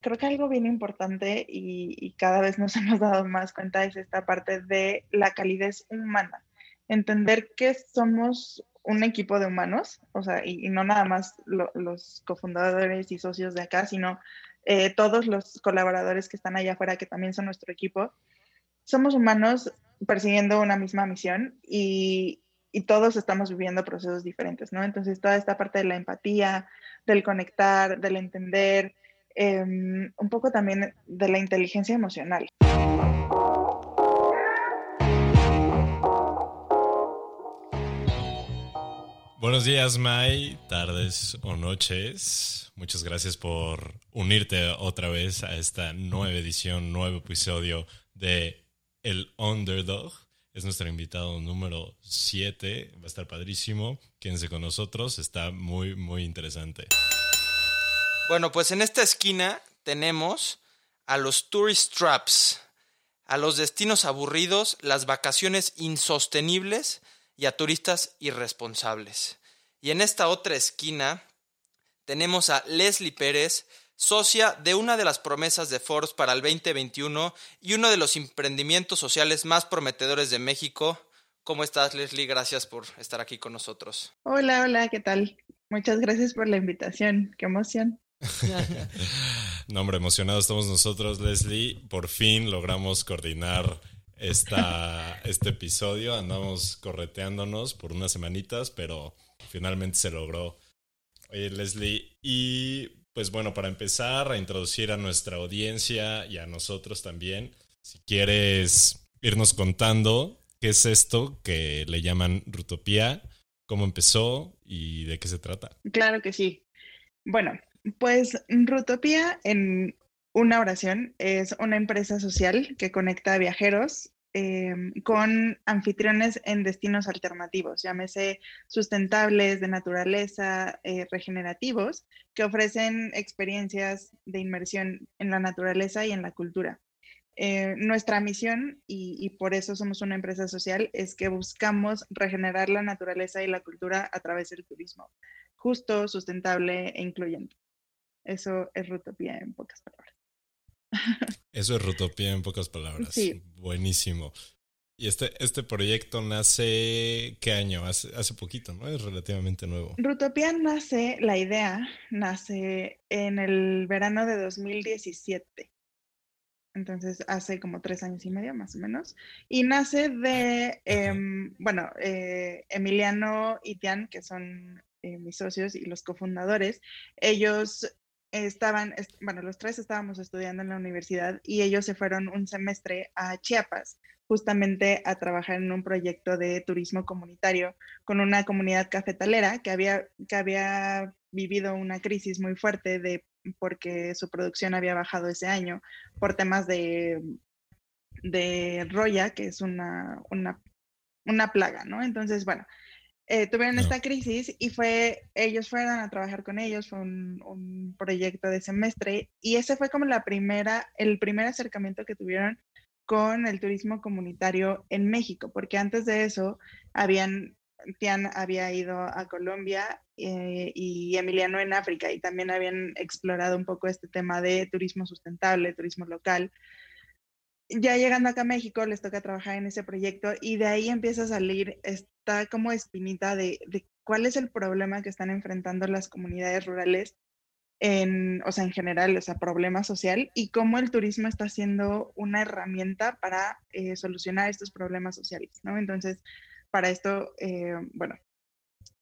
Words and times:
creo 0.00 0.16
que 0.16 0.26
algo 0.26 0.48
bien 0.48 0.66
importante 0.66 1.44
y, 1.48 2.12
cada 2.18 2.40
vez 2.40 2.58
nos 2.58 2.76
hemos 2.76 3.00
dado 3.00 3.24
más 3.24 3.52
cuenta 3.52 3.84
es 3.84 3.96
esta 3.96 4.26
parte 4.26 4.60
de 4.60 5.04
la 5.10 5.32
calidez 5.32 5.86
humana. 5.88 6.42
Entender 6.88 7.50
que 7.56 7.74
somos 7.74 8.64
un 8.82 9.04
equipo 9.04 9.38
de 9.38 9.46
humanos, 9.46 10.00
o 10.12 10.22
sea, 10.22 10.44
y, 10.44 10.68
no 10.68 10.84
nada 10.84 11.04
más 11.04 11.34
los 11.46 12.22
cofundadores 12.26 13.12
y 13.12 13.18
socios 13.18 13.54
de 13.54 13.62
acá, 13.62 13.86
sino 13.86 14.18
eh, 14.64 14.90
todos 14.90 15.26
los 15.26 15.60
colaboradores 15.62 16.28
que 16.28 16.36
están 16.36 16.56
allá 16.56 16.72
afuera, 16.72 16.96
que 16.96 17.06
también 17.06 17.34
son 17.34 17.44
nuestro 17.44 17.72
equipo. 17.72 18.12
Somos 18.84 19.14
humanos 19.14 19.72
persiguiendo 20.06 20.60
una 20.60 20.76
misma 20.76 21.06
misión 21.06 21.58
y, 21.62 22.42
y 22.72 22.82
todos 22.82 23.16
estamos 23.16 23.50
viviendo 23.50 23.84
procesos 23.84 24.24
diferentes, 24.24 24.72
¿no? 24.72 24.82
Entonces, 24.82 25.20
toda 25.20 25.36
esta 25.36 25.56
parte 25.56 25.78
de 25.78 25.84
la 25.84 25.96
empatía, 25.96 26.68
del 27.06 27.22
conectar, 27.22 28.00
del 28.00 28.16
entender, 28.16 28.94
Em, 29.34 30.12
un 30.16 30.28
poco 30.28 30.50
también 30.50 30.94
de 31.06 31.28
la 31.28 31.38
inteligencia 31.38 31.94
emocional. 31.94 32.46
Buenos 39.40 39.64
días, 39.64 39.96
Mai, 39.96 40.58
tardes 40.68 41.38
o 41.42 41.56
noches. 41.56 42.72
Muchas 42.76 43.02
gracias 43.02 43.36
por 43.36 43.94
unirte 44.12 44.68
otra 44.78 45.08
vez 45.08 45.44
a 45.44 45.56
esta 45.56 45.94
nueva 45.94 46.34
edición, 46.34 46.92
nuevo 46.92 47.18
episodio 47.18 47.86
de 48.14 48.66
El 49.02 49.32
Underdog. 49.38 50.12
Es 50.52 50.64
nuestro 50.64 50.88
invitado 50.88 51.40
número 51.40 51.96
7. 52.02 52.92
Va 52.96 53.04
a 53.04 53.06
estar 53.06 53.26
padrísimo. 53.26 53.98
Quédense 54.18 54.48
con 54.48 54.60
nosotros. 54.60 55.18
Está 55.18 55.52
muy, 55.52 55.96
muy 55.96 56.24
interesante. 56.24 56.86
Bueno, 58.30 58.52
pues 58.52 58.70
en 58.70 58.80
esta 58.80 59.02
esquina 59.02 59.60
tenemos 59.82 60.60
a 61.06 61.18
los 61.18 61.50
tourist 61.50 61.92
traps, 61.96 62.60
a 63.24 63.36
los 63.36 63.56
destinos 63.56 64.04
aburridos, 64.04 64.78
las 64.82 65.04
vacaciones 65.04 65.72
insostenibles 65.78 67.02
y 67.36 67.46
a 67.46 67.56
turistas 67.56 68.14
irresponsables. 68.20 69.40
Y 69.80 69.90
en 69.90 70.00
esta 70.00 70.28
otra 70.28 70.54
esquina 70.54 71.24
tenemos 72.04 72.50
a 72.50 72.62
Leslie 72.68 73.10
Pérez, 73.10 73.66
socia 73.96 74.52
de 74.62 74.76
una 74.76 74.96
de 74.96 75.04
las 75.04 75.18
promesas 75.18 75.68
de 75.68 75.80
Forbes 75.80 76.12
para 76.12 76.32
el 76.32 76.40
2021 76.40 77.34
y 77.60 77.74
uno 77.74 77.90
de 77.90 77.96
los 77.96 78.14
emprendimientos 78.14 79.00
sociales 79.00 79.44
más 79.44 79.66
prometedores 79.66 80.30
de 80.30 80.38
México. 80.38 81.04
¿Cómo 81.42 81.64
estás, 81.64 81.94
Leslie? 81.94 82.26
Gracias 82.26 82.64
por 82.64 82.84
estar 82.96 83.20
aquí 83.20 83.38
con 83.38 83.52
nosotros. 83.52 84.12
Hola, 84.22 84.62
hola, 84.62 84.86
¿qué 84.86 85.00
tal? 85.00 85.36
Muchas 85.68 85.98
gracias 85.98 86.32
por 86.32 86.48
la 86.48 86.58
invitación. 86.58 87.34
Qué 87.36 87.46
emoción. 87.46 87.98
no, 89.68 89.80
hombre, 89.80 89.96
emocionados 89.96 90.44
estamos 90.44 90.66
nosotros, 90.66 91.20
Leslie. 91.20 91.82
Por 91.88 92.08
fin 92.08 92.50
logramos 92.50 93.04
coordinar 93.04 93.80
esta, 94.16 95.20
este 95.24 95.50
episodio. 95.50 96.14
Andamos 96.14 96.76
correteándonos 96.76 97.74
por 97.74 97.92
unas 97.92 98.12
semanitas, 98.12 98.70
pero 98.70 99.14
finalmente 99.48 99.98
se 99.98 100.10
logró. 100.10 100.58
Oye, 101.30 101.50
Leslie, 101.50 102.18
y 102.20 102.88
pues 103.12 103.30
bueno, 103.30 103.54
para 103.54 103.68
empezar 103.68 104.30
a 104.30 104.36
introducir 104.36 104.92
a 104.92 104.96
nuestra 104.96 105.36
audiencia 105.36 106.26
y 106.26 106.38
a 106.38 106.46
nosotros 106.46 107.02
también, 107.02 107.54
si 107.80 107.98
quieres 108.00 109.08
irnos 109.22 109.54
contando 109.54 110.42
qué 110.60 110.70
es 110.70 110.84
esto 110.86 111.40
que 111.42 111.84
le 111.88 112.02
llaman 112.02 112.42
Rutopía, 112.46 113.22
cómo 113.66 113.84
empezó 113.84 114.58
y 114.64 115.04
de 115.04 115.18
qué 115.18 115.28
se 115.28 115.38
trata. 115.38 115.70
Claro 115.92 116.20
que 116.20 116.32
sí. 116.32 116.66
Bueno, 117.24 117.52
pues 117.98 118.44
Rutopía 118.48 119.38
en 119.44 119.96
una 120.32 120.60
oración 120.60 121.14
es 121.18 121.54
una 121.58 121.76
empresa 121.76 122.20
social 122.20 122.76
que 122.78 122.92
conecta 122.92 123.34
a 123.34 123.38
viajeros 123.38 124.12
em, 124.32 124.92
con 125.02 125.58
anfitriones 125.66 126.40
en 126.44 126.62
destinos 126.62 127.08
alternativos, 127.08 127.82
llámese 127.82 128.40
sustentables, 128.68 129.60
de 129.60 129.68
naturaleza, 129.68 130.78
eh, 130.84 131.06
regenerativos, 131.10 132.06
que 132.34 132.44
ofrecen 132.44 133.10
experiencias 133.14 134.16
de 134.26 134.38
inmersión 134.38 135.08
en 135.18 135.30
la 135.30 135.40
naturaleza 135.40 136.06
y 136.06 136.12
en 136.12 136.22
la 136.22 136.30
cultura. 136.30 136.80
Eh, 137.42 137.74
nuestra 137.76 138.20
misión, 138.20 138.82
y, 138.86 139.30
por 139.38 139.54
eso 139.54 139.74
somos 139.74 140.02
una 140.02 140.14
empresa 140.14 140.46
social, 140.46 140.90
es 140.92 141.14
que 141.14 141.28
buscamos 141.28 142.04
regenerar 142.10 142.68
la 142.68 142.82
naturaleza 142.82 143.42
y 143.42 143.46
la 143.46 143.60
cultura 143.60 144.10
a 144.12 144.20
través 144.20 144.50
del 144.50 144.64
turismo, 144.66 145.10
justo, 145.56 146.06
sustentable 146.06 146.88
e 146.90 147.02
incluyente. 147.02 147.56
Eso 148.30 148.70
es 148.74 148.88
Rutopía 148.88 149.38
en 149.38 149.54
pocas 149.54 149.82
palabras. 149.82 150.14
Eso 151.52 151.76
es 151.76 151.82
Rutopía 151.82 152.30
en 152.30 152.42
pocas 152.42 152.68
palabras. 152.68 153.12
Sí. 153.12 153.42
Buenísimo. 153.56 154.32
Y 154.96 155.08
este, 155.08 155.32
este 155.42 155.64
proyecto 155.64 156.22
nace, 156.22 157.38
¿qué 157.40 157.52
año? 157.52 157.84
Hace, 157.86 158.14
hace 158.14 158.34
poquito, 158.34 158.72
¿no? 158.72 158.86
Es 158.86 159.02
relativamente 159.02 159.66
nuevo. 159.66 159.96
Rutopía 159.98 160.52
nace, 160.52 161.16
la 161.20 161.38
idea 161.38 161.88
nace 162.10 163.00
en 163.08 163.40
el 163.40 163.88
verano 163.88 164.26
de 164.26 164.40
2017. 164.40 165.72
Entonces, 166.74 167.24
hace 167.26 167.58
como 167.58 167.80
tres 167.80 168.04
años 168.04 168.24
y 168.26 168.30
medio, 168.30 168.54
más 168.54 168.76
o 168.76 168.78
menos. 168.78 169.16
Y 169.48 169.64
nace 169.64 170.08
de, 170.08 170.82
em, 170.84 171.52
bueno, 171.58 171.90
eh, 172.00 172.64
Emiliano 172.68 173.58
y 173.64 173.76
Tian, 173.76 174.06
que 174.06 174.22
son 174.22 174.80
eh, 175.02 175.16
mis 175.18 175.38
socios 175.38 175.74
y 175.74 175.86
los 175.86 176.02
cofundadores, 176.02 176.82
ellos 177.16 177.90
estaban, 178.32 178.94
bueno, 179.20 179.42
los 179.42 179.58
tres 179.58 179.78
estábamos 179.78 180.18
estudiando 180.18 180.62
en 180.62 180.68
la 180.70 180.76
universidad 180.76 181.40
y 181.42 181.62
ellos 181.62 181.84
se 181.84 181.94
fueron 181.94 182.28
un 182.28 182.46
semestre 182.46 183.10
a 183.14 183.38
Chiapas 183.38 183.98
justamente 184.26 185.02
a 185.04 185.16
trabajar 185.16 185.56
en 185.56 185.72
un 185.72 185.82
proyecto 185.82 186.36
de 186.36 186.60
turismo 186.60 187.04
comunitario 187.04 187.74
con 188.04 188.20
una 188.20 188.44
comunidad 188.44 188.88
cafetalera 188.88 189.58
que 189.58 189.72
había, 189.72 190.06
que 190.28 190.36
había 190.36 191.14
vivido 191.32 191.74
una 191.74 192.00
crisis 192.00 192.38
muy 192.38 192.54
fuerte 192.54 193.00
de, 193.00 193.24
porque 193.58 194.14
su 194.14 194.30
producción 194.30 194.74
había 194.74 194.94
bajado 194.94 195.28
ese 195.28 195.48
año 195.48 195.82
por 196.20 196.34
temas 196.34 196.68
de, 196.68 197.20
de 198.22 198.86
roya, 198.90 199.30
que 199.30 199.46
es 199.46 199.60
una, 199.60 200.22
una, 200.30 200.60
una 201.26 201.48
plaga, 201.48 201.84
¿no? 201.84 202.02
Entonces, 202.02 202.44
bueno, 202.44 202.64
eh, 203.32 203.46
tuvieron 203.46 203.78
esta 203.78 204.00
crisis 204.00 204.56
y 204.58 204.70
fue, 204.70 205.30
ellos 205.36 205.68
fueron 205.68 206.00
a 206.00 206.10
trabajar 206.10 206.42
con 206.42 206.58
ellos, 206.58 206.88
fue 206.88 206.98
un, 206.98 207.94
proyecto 207.96 208.48
de 208.48 208.60
semestre 208.60 209.30
y 209.40 209.54
ese 209.54 209.76
fue 209.76 209.88
como 209.88 210.04
la 210.04 210.24
primera, 210.24 210.88
el 210.96 211.20
primer 211.20 211.46
acercamiento 211.46 212.04
que 212.04 212.16
tuvieron 212.16 212.58
con 213.04 213.46
el 213.46 213.60
turismo 213.60 214.00
comunitario 214.00 214.84
en 214.88 215.08
México, 215.08 215.52
porque 215.52 215.78
antes 215.78 216.06
de 216.06 216.24
eso 216.24 216.58
habían, 216.92 217.56
Tian 218.00 218.28
había 218.34 218.72
ido 218.72 218.98
a 218.98 219.28
Colombia 219.28 220.02
eh, 220.16 220.72
y 220.74 221.16
Emiliano 221.16 221.60
en 221.60 221.72
África 221.72 222.10
y 222.10 222.18
también 222.18 222.50
habían 222.50 222.94
explorado 222.96 223.56
un 223.56 223.64
poco 223.64 223.86
este 223.86 224.08
tema 224.08 224.42
de 224.42 224.66
turismo 224.66 225.06
sustentable, 225.06 225.72
turismo 225.72 226.04
local. 226.04 226.50
Ya 227.68 227.96
llegando 227.96 228.28
acá 228.28 228.40
a 228.40 228.44
México, 228.44 228.84
les 228.86 229.00
toca 229.00 229.20
trabajar 229.20 229.56
en 229.56 229.66
ese 229.66 229.84
proyecto 229.84 230.32
y 230.40 230.56
de 230.56 230.66
ahí 230.66 230.88
empieza 230.88 231.22
a 231.22 231.28
salir 231.28 231.78
como 232.50 232.72
espinita 232.72 233.36
de, 233.36 233.58
cuál 234.04 234.26
es 234.26 234.36
el 234.36 234.50
problema 234.50 235.02
que 235.02 235.08
están 235.08 235.30
enfrentando 235.30 235.86
las 235.86 236.08
comunidades 236.08 236.66
rurales 236.66 237.16
en, 237.80 238.42
o 238.44 238.52
sea, 238.52 238.64
en 238.64 238.72
general, 238.72 239.16
o 239.16 239.20
sea, 239.22 239.36
problema 239.36 239.82
social 239.84 240.30
y 240.34 240.50
cómo 240.50 240.78
el 240.78 240.90
turismo 240.90 241.28
está 241.28 241.48
siendo 241.48 242.12
una 242.14 242.42
herramienta 242.42 243.18
para 243.20 243.58
eh, 243.72 243.96
solucionar 243.96 244.50
estos 244.50 244.70
problemas 244.70 245.14
sociales, 245.16 245.60
¿no? 245.62 245.78
Entonces, 245.78 246.22
para 246.70 246.90
esto, 246.90 247.32
eh, 247.38 247.74
bueno, 247.94 248.16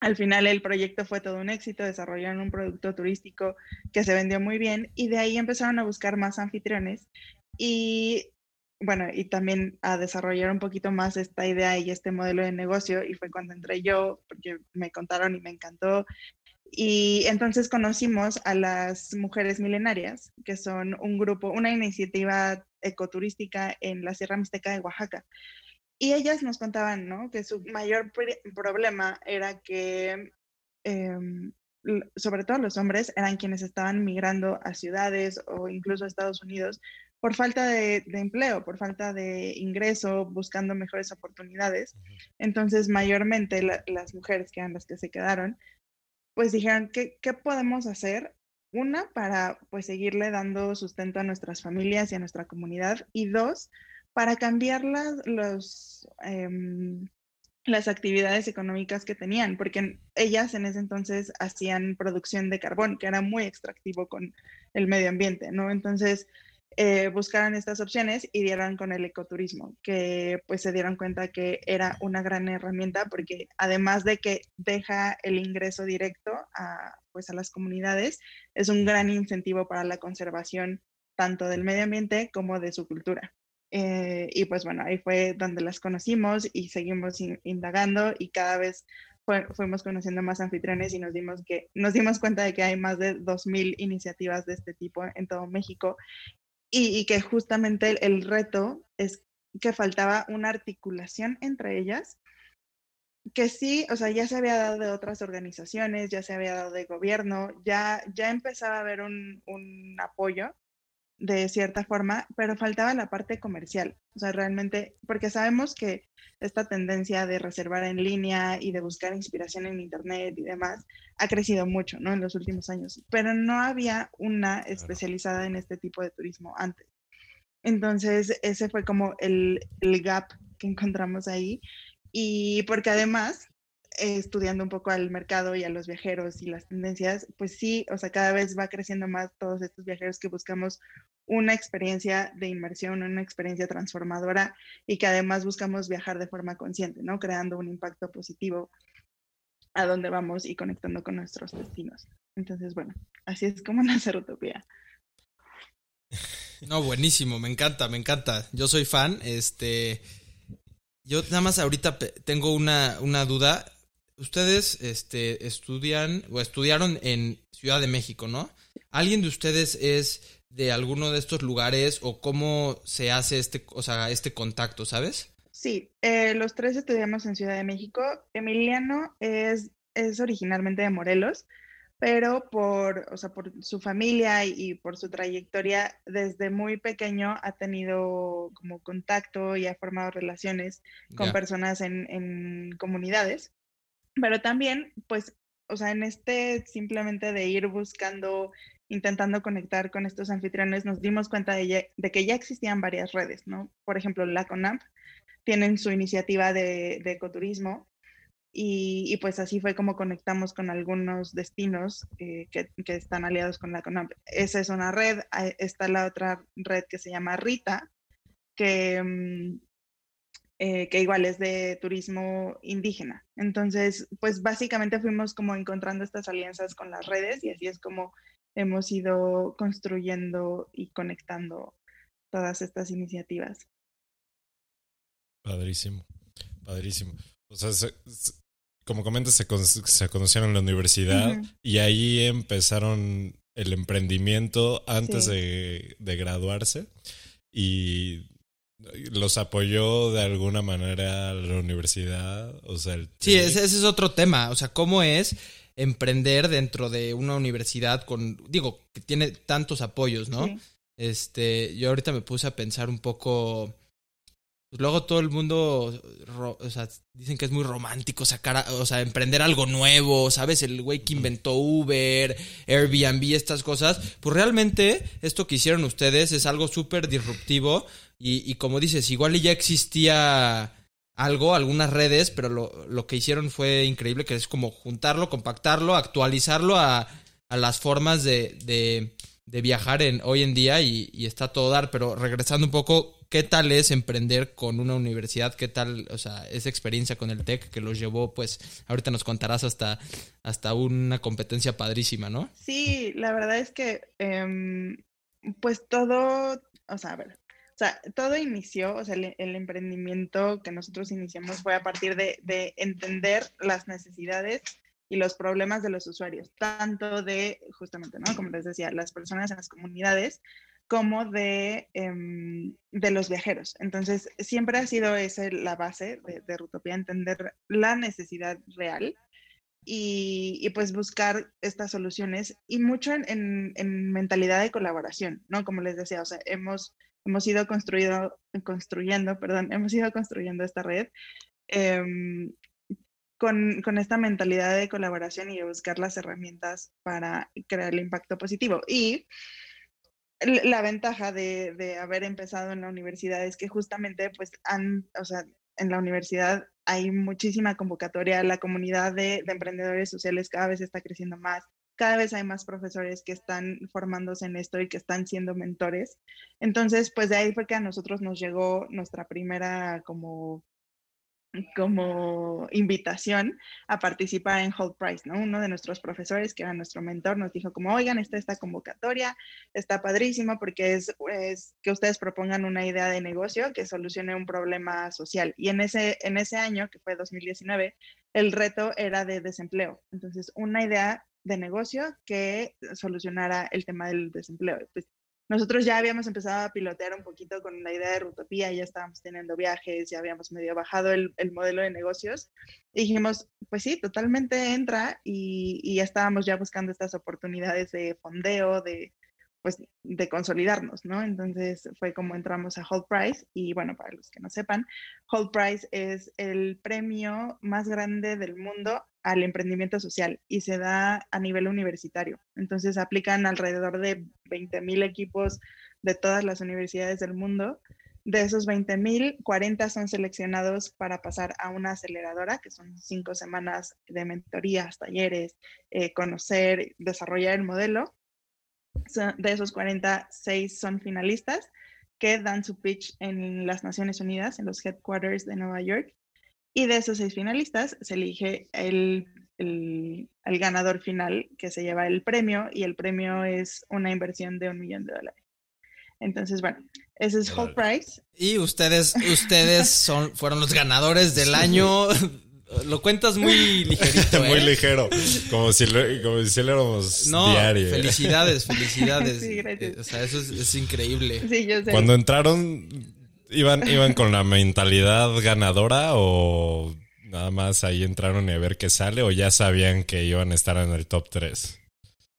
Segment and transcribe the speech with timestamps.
[0.00, 3.56] al final el proyecto fue todo un éxito, desarrollaron un producto turístico
[3.92, 7.08] que se vendió muy bien y de ahí empezaron a buscar más anfitriones
[7.56, 8.30] y
[8.80, 13.04] bueno, y también a desarrollar un poquito más esta idea y este modelo de negocio.
[13.04, 16.06] Y fue cuando entré yo, porque me contaron y me encantó.
[16.70, 24.04] Y entonces conocimos a las mujeres milenarias, que son un grupo, una iniciativa ecoturística en
[24.04, 25.24] la Sierra Mixteca de Oaxaca.
[25.98, 27.30] Y ellas nos contaban, ¿no?
[27.30, 28.12] Que su mayor
[28.54, 30.30] problema era que,
[30.84, 31.52] em,
[32.14, 36.80] sobre todo los hombres, eran quienes estaban migrando a ciudades o incluso a Estados Unidos
[37.20, 41.96] por falta de, empleo, por falta de ingreso, buscando mejores oportunidades.
[42.38, 45.58] Entonces, mayormente las mujeres que eran las que se quedaron,
[46.34, 48.34] pues dijeron, ¿qué, ¿qué podemos hacer
[48.72, 53.70] una, para pues seguirle dando sustento a nuestras familias y a nuestra comunidad, y dos,
[54.12, 57.08] para cambiar las, los, em,
[57.64, 63.06] las actividades económicas que tenían, porque ellas en ese entonces hacían producción de carbón, que
[63.06, 64.34] era muy extractivo con
[64.74, 65.70] el medio ambiente, ¿no?
[65.70, 66.26] Entonces,
[66.76, 71.60] eh, buscaron estas opciones y dieron con el ecoturismo, que pues se dieron cuenta que
[71.66, 77.34] era una gran herramienta porque además de que deja el ingreso directo a, pues, a
[77.34, 78.20] las comunidades,
[78.54, 80.80] es un gran incentivo para la conservación
[81.16, 83.34] tanto del medio ambiente como de su cultura.
[83.70, 88.86] Eh, y pues bueno, ahí fue donde las conocimos y seguimos indagando y cada vez
[89.54, 92.98] fuimos conociendo más anfitriones y nos dimos, que, nos dimos cuenta de que hay más
[92.98, 95.96] de 2.000 iniciativas de este tipo en todo México
[96.70, 99.24] y, que justamente el, reto es
[99.60, 102.18] que faltaba una articulación entre ellas,
[103.34, 106.70] que sí, o sea, ya se había dado de otras organizaciones, ya se había dado
[106.70, 110.54] de gobierno, ya, ya empezaba a haber un, un apoyo,
[111.18, 113.96] de cierta forma, pero faltaba la parte comercial.
[114.14, 116.08] O sea, realmente, porque sabemos que
[116.40, 120.86] esta tendencia de reservar en línea y de buscar inspiración en Internet y demás
[121.16, 122.12] ha crecido mucho, ¿no?
[122.12, 126.86] En los últimos años, pero no había una especializada en este tipo de turismo antes.
[127.64, 130.28] Entonces, ese fue como el, el gap
[130.58, 131.60] que encontramos ahí.
[132.12, 133.48] Y porque además,
[133.98, 137.98] estudiando un poco al mercado y a los viajeros y las tendencias, pues sí, o
[137.98, 140.80] sea, cada vez va creciendo más todos estos viajeros que buscamos
[141.26, 144.54] una experiencia de inmersión, una experiencia transformadora
[144.86, 147.18] y que además buscamos viajar de forma consciente, ¿no?
[147.18, 148.70] Creando un impacto positivo
[149.74, 152.08] a dónde vamos y conectando con nuestros destinos.
[152.34, 152.94] Entonces, bueno,
[153.26, 154.64] así es como nace Utopía.
[156.66, 158.48] No, buenísimo, me encanta, me encanta.
[158.52, 160.02] Yo soy fan, este...
[161.04, 163.64] Yo nada más ahorita tengo una, una duda
[164.18, 168.50] ustedes este, estudian o estudiaron en Ciudad de México, ¿no?
[168.90, 173.82] ¿Alguien de ustedes es de alguno de estos lugares o cómo se hace este, o
[173.82, 175.34] sea, este contacto, sabes?
[175.50, 178.02] Sí, eh, los tres estudiamos en Ciudad de México.
[178.32, 181.46] Emiliano es, es originalmente de Morelos,
[181.98, 187.52] pero por, o sea, por su familia y, por su trayectoria, desde muy pequeño ha
[187.52, 190.82] tenido como contacto y ha formado relaciones
[191.16, 193.52] con personas en, en comunidades.
[194.20, 195.36] Pero también, pues,
[195.68, 198.52] o sea, en este simplemente de ir buscando,
[198.88, 203.70] intentando conectar con estos anfitriones, nos dimos cuenta de, que ya existían varias redes, ¿no?
[203.84, 204.82] Por ejemplo, la CONAMP
[205.44, 207.88] tienen su iniciativa de, ecoturismo
[208.52, 213.72] y, pues así fue como conectamos con algunos destinos eh, que, que, están aliados con
[213.72, 214.12] la CONAMP.
[214.26, 215.20] Esa es una red,
[215.58, 217.90] está la otra red que se llama RITA,
[218.56, 219.67] que mm,
[220.60, 223.24] eh, que igual es de turismo indígena.
[223.36, 228.12] Entonces, pues básicamente fuimos como encontrando estas alianzas con las redes y así es como
[228.56, 231.74] hemos ido construyendo y conectando
[232.30, 233.68] todas estas iniciativas.
[235.42, 236.04] Padrísimo,
[236.64, 237.12] padrísimo.
[237.50, 237.90] O sea,
[238.84, 239.46] como comentas, se,
[239.84, 246.88] se, conocieron en la universidad y ahí empezaron el emprendimiento antes de, de graduarse
[247.52, 248.28] y
[248.78, 254.56] los apoyó de alguna manera la universidad, o sea, sí, ese, es otro tema, o
[254.56, 255.36] sea, cómo es
[255.76, 260.48] emprender dentro de una universidad con, digo, que tiene tantos apoyos, ¿no?
[260.96, 263.76] Este, yo ahorita me puse a pensar un poco,
[264.70, 266.00] pues luego todo el mundo,
[266.36, 270.62] o sea, dicen que es muy romántico sacar, o sea, emprender algo nuevo, ¿sabes?
[270.62, 272.36] El güey que inventó Uber,
[272.66, 277.86] Airbnb, estas cosas, pues realmente esto que hicieron ustedes es algo súper disruptivo
[278.20, 280.72] y, como dices, igual ya existía
[281.14, 285.94] algo, algunas redes, pero lo, lo, que hicieron fue increíble, que es como juntarlo, compactarlo,
[285.94, 287.08] actualizarlo a,
[287.48, 289.14] a las formas de, de,
[289.46, 291.92] de, viajar en, hoy en día y, está todo dar.
[291.92, 295.54] Pero regresando un poco, ¿qué tal es emprender con una universidad?
[295.54, 298.58] ¿Qué tal, o sea, esa experiencia con el TEC que los llevó, pues,
[298.88, 300.00] ahorita nos contarás hasta,
[300.42, 302.50] hasta una competencia padrísima, ¿no?
[302.54, 304.96] Sí, la verdad es que, eh,
[305.60, 307.37] pues todo, o sea, a ver,
[307.78, 312.74] o sea, todo inició, o sea, el, emprendimiento que nosotros iniciamos fue a partir de,
[312.76, 314.62] entender las necesidades
[315.08, 318.34] y los problemas de los usuarios, tanto de, justamente, ¿no?
[318.34, 320.42] Como les decía, las personas en las comunidades,
[320.88, 323.76] como de, em, de los viajeros.
[323.78, 329.14] Entonces, siempre ha sido esa la base de, de Rutopía, entender la necesidad real
[329.90, 335.64] y, y, pues buscar estas soluciones y mucho en, en, en, mentalidad de colaboración, ¿no?
[335.64, 340.82] Como les decía, o sea, hemos hemos ido construyendo, construyendo, perdón, hemos ido construyendo esta
[340.82, 341.08] red.
[341.68, 342.52] Em,
[343.38, 348.36] con, con, esta mentalidad de colaboración y de buscar las herramientas para crear el impacto
[348.36, 348.80] positivo.
[348.88, 349.26] Y
[350.40, 355.24] la ventaja de, de, haber empezado en la universidad es que justamente, pues, han, o
[355.24, 355.44] sea,
[355.76, 361.02] en la universidad hay muchísima convocatoria, la comunidad de, de emprendedores sociales cada vez está
[361.02, 361.62] creciendo más,
[361.96, 366.16] cada vez hay más profesores que están formándose en esto y que están siendo mentores.
[366.60, 370.62] Entonces, pues de ahí fue que a nosotros nos llegó nuestra primera como
[371.74, 375.38] como invitación a participar en Hold Price, ¿no?
[375.38, 379.36] Uno de nuestros profesores, que era nuestro mentor, nos dijo como, oigan, esta convocatoria,
[379.72, 384.46] está padrísimo porque es, es, que ustedes propongan una idea de negocio que solucione un
[384.46, 385.54] problema social.
[385.56, 387.96] Y en ese, en ese año, que fue 2019,
[388.34, 390.02] el reto era de desempleo.
[390.12, 394.78] Entonces, una idea de negocio que solucionara el tema del desempleo.
[394.92, 395.08] Pues
[395.48, 399.22] nosotros ya habíamos empezado a pilotear un poquito con la idea de Rutopía, ya estábamos
[399.22, 402.50] teniendo viajes, ya habíamos medio bajado el, el modelo de negocios.
[402.92, 408.18] Y dijimos, pues sí, totalmente entra y, y, ya estábamos ya buscando estas oportunidades de
[408.20, 409.14] fondeo, de,
[409.62, 411.22] pues, de consolidarnos, ¿no?
[411.22, 414.86] Entonces fue como entramos a Hold Price y bueno, para los que no sepan,
[415.32, 421.26] Hold Price es el premio más grande del mundo al emprendimiento social y se da
[421.30, 422.40] a nivel universitario.
[422.56, 425.60] Entonces aplican alrededor de 20.000 equipos
[426.00, 427.78] de todas las universidades del mundo.
[428.24, 433.96] De esos 20.000, 40 son seleccionados para pasar a una aceleradora, que son cinco semanas
[434.08, 435.56] de mentorías, talleres,
[435.90, 438.14] eh, conocer, desarrollar el modelo.
[439.36, 441.68] De esos 46 son finalistas
[442.18, 446.14] que dan su pitch en las Naciones Unidas, en los headquarters de Nueva York,
[446.74, 449.26] y de esos seis finalistas se elige el,
[449.58, 454.58] el, el, ganador final que se lleva el premio y el premio es una inversión
[454.58, 455.44] de un millón de dólares.
[456.20, 456.78] Entonces, bueno,
[457.16, 458.22] ese es Whole Price.
[458.36, 462.08] Y ustedes, ustedes son, fueron los ganadores del año.
[462.84, 464.42] Lo cuentas muy ligerito.
[464.44, 464.64] muy ¿eh?
[464.64, 465.08] ligero.
[465.48, 465.86] Como si,
[466.22, 467.88] como si lo éramos no, diario.
[467.88, 469.40] Felicidades, felicidades.
[469.40, 469.96] Sí, gracias.
[469.96, 471.40] O sea, eso es, es increíble.
[471.48, 471.90] Sí, yo sé.
[471.90, 472.86] Cuando entraron,
[473.50, 478.90] ¿Iban, ¿Iban con la mentalidad ganadora o nada más ahí entraron y a ver qué
[478.90, 481.80] sale o ya sabían que iban a estar en el top 3?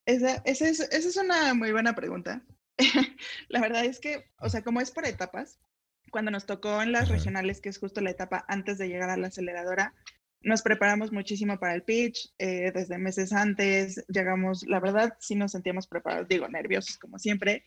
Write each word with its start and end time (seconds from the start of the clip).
Esa, 0.06 0.42
esa, 0.44 0.68
es, 0.68 0.80
esa 0.80 1.08
es 1.08 1.16
una 1.16 1.54
muy 1.54 1.72
buena 1.72 1.94
pregunta. 1.94 2.42
la 3.48 3.60
verdad 3.60 3.84
es 3.84 4.00
que, 4.00 4.24
o 4.38 4.48
sea, 4.48 4.62
como 4.62 4.80
es 4.80 4.90
por 4.90 5.04
etapas, 5.04 5.58
cuando 6.10 6.30
nos 6.30 6.46
tocó 6.46 6.82
en 6.82 6.92
las 6.92 7.04
Ajá. 7.04 7.14
regionales, 7.14 7.60
que 7.60 7.68
es 7.68 7.78
justo 7.78 8.00
la 8.00 8.10
etapa 8.10 8.44
antes 8.48 8.78
de 8.78 8.88
llegar 8.88 9.10
a 9.10 9.16
la 9.16 9.28
aceleradora, 9.28 9.94
nos 10.42 10.62
preparamos 10.62 11.12
muchísimo 11.12 11.58
para 11.58 11.74
el 11.74 11.82
pitch, 11.82 12.32
eh, 12.38 12.72
desde 12.72 12.98
meses 12.98 13.32
antes, 13.32 14.04
llegamos, 14.08 14.64
la 14.66 14.80
verdad, 14.80 15.16
sí 15.20 15.34
nos 15.34 15.52
sentíamos 15.52 15.86
preparados, 15.86 16.28
digo, 16.28 16.48
nerviosos 16.48 16.96
como 16.98 17.18
siempre, 17.18 17.64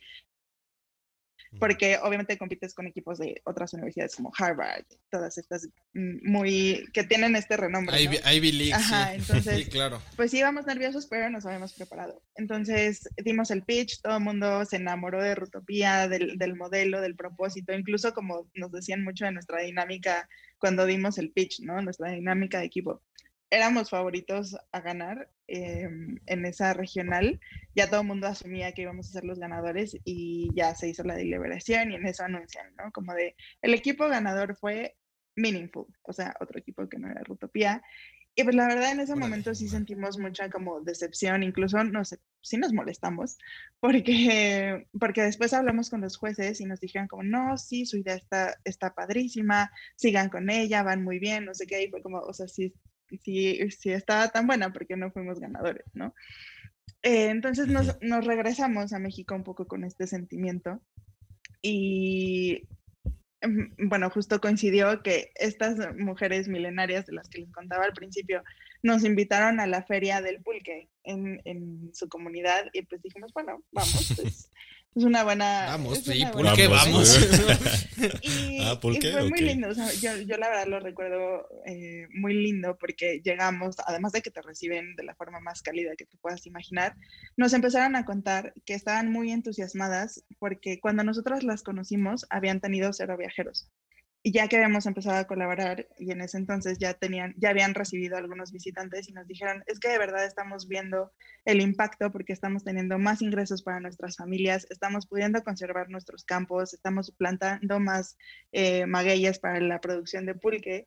porque 1.58 1.98
obviamente 2.02 2.36
compites 2.38 2.74
con 2.74 2.86
equipos 2.86 3.18
de 3.18 3.40
otras 3.44 3.72
universidades 3.74 4.16
como 4.16 4.32
Harvard, 4.36 4.84
todas 5.10 5.38
estas 5.38 5.68
mm, 5.92 6.30
muy 6.30 6.86
que 6.92 7.04
tienen 7.04 7.36
este 7.36 7.56
renombre. 7.56 8.00
Ivy, 8.00 8.18
¿no? 8.24 8.32
Ivy 8.32 8.52
League, 8.52 8.72
Ajá, 8.72 9.08
sí. 9.10 9.16
entonces, 9.16 9.56
sí, 9.56 9.64
claro. 9.66 10.02
Pues 10.16 10.30
sí, 10.30 10.38
íbamos 10.38 10.66
nerviosos, 10.66 11.06
pero 11.06 11.30
nos 11.30 11.46
habíamos 11.46 11.72
preparado. 11.72 12.22
Entonces 12.36 13.08
dimos 13.24 13.50
el 13.50 13.62
pitch, 13.62 14.00
todo 14.02 14.16
el 14.16 14.24
mundo 14.24 14.64
se 14.64 14.76
enamoró 14.76 15.22
de 15.22 15.34
Rutopía, 15.34 16.08
del, 16.08 16.38
del 16.38 16.56
modelo, 16.56 17.00
del 17.00 17.16
propósito, 17.16 17.72
incluso 17.72 18.12
como 18.14 18.48
nos 18.54 18.72
decían 18.72 19.04
mucho 19.04 19.24
de 19.24 19.32
nuestra 19.32 19.60
dinámica 19.60 20.28
cuando 20.58 20.86
dimos 20.86 21.18
el 21.18 21.30
pitch, 21.30 21.60
¿no? 21.60 21.80
Nuestra 21.82 22.10
dinámica 22.10 22.58
de 22.58 22.66
equipo 22.66 23.02
éramos 23.50 23.90
favoritos 23.90 24.56
a 24.72 24.80
ganar 24.80 25.30
eh, 25.46 25.88
en 26.26 26.46
esa 26.46 26.72
regional. 26.72 27.40
Ya 27.74 27.88
todo 27.88 28.00
el 28.00 28.06
mundo 28.06 28.26
asumía 28.26 28.72
que 28.72 28.82
íbamos 28.82 29.08
a 29.08 29.12
ser 29.12 29.24
los 29.24 29.38
ganadores 29.38 29.96
y 30.04 30.50
ya 30.54 30.74
se 30.74 30.88
hizo 30.88 31.04
la 31.04 31.14
deliberación 31.14 31.92
y 31.92 31.96
en 31.96 32.06
eso 32.06 32.24
anuncian, 32.24 32.74
¿no? 32.76 32.90
Como 32.92 33.14
de, 33.14 33.36
el 33.62 33.74
equipo 33.74 34.08
ganador 34.08 34.56
fue 34.56 34.96
Meaningful, 35.36 35.86
o 36.02 36.12
sea, 36.12 36.34
otro 36.40 36.58
equipo 36.58 36.88
que 36.88 36.98
no 36.98 37.10
era 37.10 37.22
Rutopía. 37.24 37.82
Y 38.36 38.42
pues 38.42 38.56
la 38.56 38.66
verdad 38.66 38.90
en 38.90 39.00
ese 39.00 39.14
momento 39.14 39.54
sí 39.54 39.68
sentimos 39.68 40.18
mucha 40.18 40.50
como 40.50 40.80
decepción, 40.80 41.44
incluso 41.44 41.82
no 41.84 42.04
sé, 42.04 42.18
sí 42.42 42.56
nos 42.56 42.72
molestamos, 42.72 43.38
porque, 43.80 44.88
porque 44.98 45.22
después 45.22 45.52
hablamos 45.52 45.88
con 45.88 46.00
los 46.00 46.16
jueces 46.16 46.60
y 46.60 46.64
nos 46.64 46.80
dijeron 46.80 47.06
como, 47.06 47.22
no, 47.22 47.56
sí, 47.58 47.86
su 47.86 47.96
idea 47.96 48.16
está, 48.16 48.56
está 48.64 48.92
padrísima, 48.92 49.70
sigan 49.94 50.30
con 50.30 50.50
ella, 50.50 50.82
van 50.82 51.04
muy 51.04 51.20
bien, 51.20 51.44
no 51.44 51.54
sé 51.54 51.66
qué, 51.66 51.84
y 51.84 51.90
fue 51.90 52.02
como, 52.02 52.18
o 52.18 52.32
sea, 52.32 52.48
sí, 52.48 52.74
si, 53.22 53.70
si 53.70 53.90
estaba 53.90 54.28
tan 54.28 54.46
buena, 54.46 54.72
porque 54.72 54.96
no 54.96 55.10
fuimos 55.10 55.40
ganadores, 55.40 55.86
¿no? 55.94 56.14
Eh, 57.02 57.28
entonces 57.28 57.68
nos, 57.68 58.00
nos, 58.00 58.24
regresamos 58.24 58.92
a 58.92 58.98
México 58.98 59.34
un 59.34 59.44
poco 59.44 59.66
con 59.66 59.84
este 59.84 60.06
sentimiento 60.06 60.80
y 61.60 62.66
bueno, 63.78 64.10
justo 64.10 64.40
coincidió 64.40 65.02
que 65.02 65.32
estas 65.34 65.76
mujeres 65.96 66.48
milenarias 66.48 67.06
de 67.06 67.12
las 67.12 67.28
que 67.28 67.40
les 67.40 67.52
contaba 67.52 67.84
al 67.84 67.92
principio 67.92 68.42
nos 68.82 69.04
invitaron 69.04 69.60
a 69.60 69.66
la 69.66 69.82
feria 69.82 70.20
del 70.20 70.42
pulque 70.42 70.88
en, 71.04 71.40
en 71.44 71.90
su 71.94 72.08
comunidad 72.08 72.66
y 72.72 72.82
pues 72.82 73.02
dijimos, 73.02 73.32
bueno, 73.32 73.62
vamos, 73.72 74.12
pues 74.16 74.50
es 74.94 75.04
una 75.04 75.24
buena. 75.24 75.66
Vamos, 75.66 75.98
sí, 75.98 76.22
una 76.22 76.30
¿por 76.30 76.52
qué 76.54 76.68
vamos? 76.68 77.18
y, 78.22 78.62
Ah, 78.62 78.78
¿por 78.80 78.94
y 78.94 79.00
fue 79.00 79.28
muy 79.28 79.40
lindo. 79.40 79.68
O 79.68 79.74
sea, 79.74 79.92
yo, 79.92 80.16
yo 80.22 80.36
la 80.36 80.48
verdad 80.48 80.66
lo 80.66 80.80
recuerdo 80.80 81.48
eh, 81.66 82.06
muy 82.14 82.34
lindo 82.34 82.76
porque 82.78 83.20
llegamos, 83.24 83.76
además 83.86 84.12
de 84.12 84.22
que 84.22 84.30
te 84.30 84.42
reciben 84.42 84.94
de 84.96 85.04
la 85.04 85.14
forma 85.14 85.40
más 85.40 85.62
cálida 85.62 85.96
que 85.96 86.06
tú 86.06 86.16
puedas 86.18 86.46
imaginar, 86.46 86.94
nos 87.36 87.52
empezaron 87.52 87.96
a 87.96 88.04
contar 88.04 88.54
que 88.64 88.74
estaban 88.74 89.10
muy 89.10 89.32
entusiasmadas 89.32 90.24
porque 90.38 90.78
cuando 90.80 91.02
nosotros 91.02 91.42
las 91.42 91.62
conocimos 91.62 92.26
habían 92.30 92.60
tenido 92.60 92.92
cero 92.92 93.16
viajeros. 93.16 93.68
Y 94.26 94.32
ya 94.32 94.48
que 94.48 94.56
habíamos 94.56 94.86
empezado 94.86 95.18
a 95.18 95.26
colaborar 95.26 95.86
y 95.98 96.10
en 96.10 96.22
ese 96.22 96.38
entonces 96.38 96.78
ya 96.78 96.94
tenían, 96.94 97.34
ya 97.36 97.50
habían 97.50 97.74
recibido 97.74 98.16
algunos 98.16 98.52
visitantes 98.52 99.06
y 99.06 99.12
nos 99.12 99.26
dijeron, 99.26 99.62
es 99.66 99.78
que 99.78 99.90
de 99.90 99.98
verdad 99.98 100.24
estamos 100.24 100.66
viendo 100.66 101.12
el 101.44 101.60
impacto 101.60 102.10
porque 102.10 102.32
estamos 102.32 102.64
teniendo 102.64 102.98
más 102.98 103.20
ingresos 103.20 103.62
para 103.62 103.80
nuestras 103.80 104.16
familias, 104.16 104.66
estamos 104.70 105.06
pudiendo 105.06 105.44
conservar 105.44 105.90
nuestros 105.90 106.24
campos, 106.24 106.72
estamos 106.72 107.10
plantando 107.10 107.80
más 107.80 108.16
eh, 108.52 108.86
para 109.42 109.60
la 109.60 109.82
producción 109.82 110.24
de 110.24 110.34
pulque. 110.34 110.86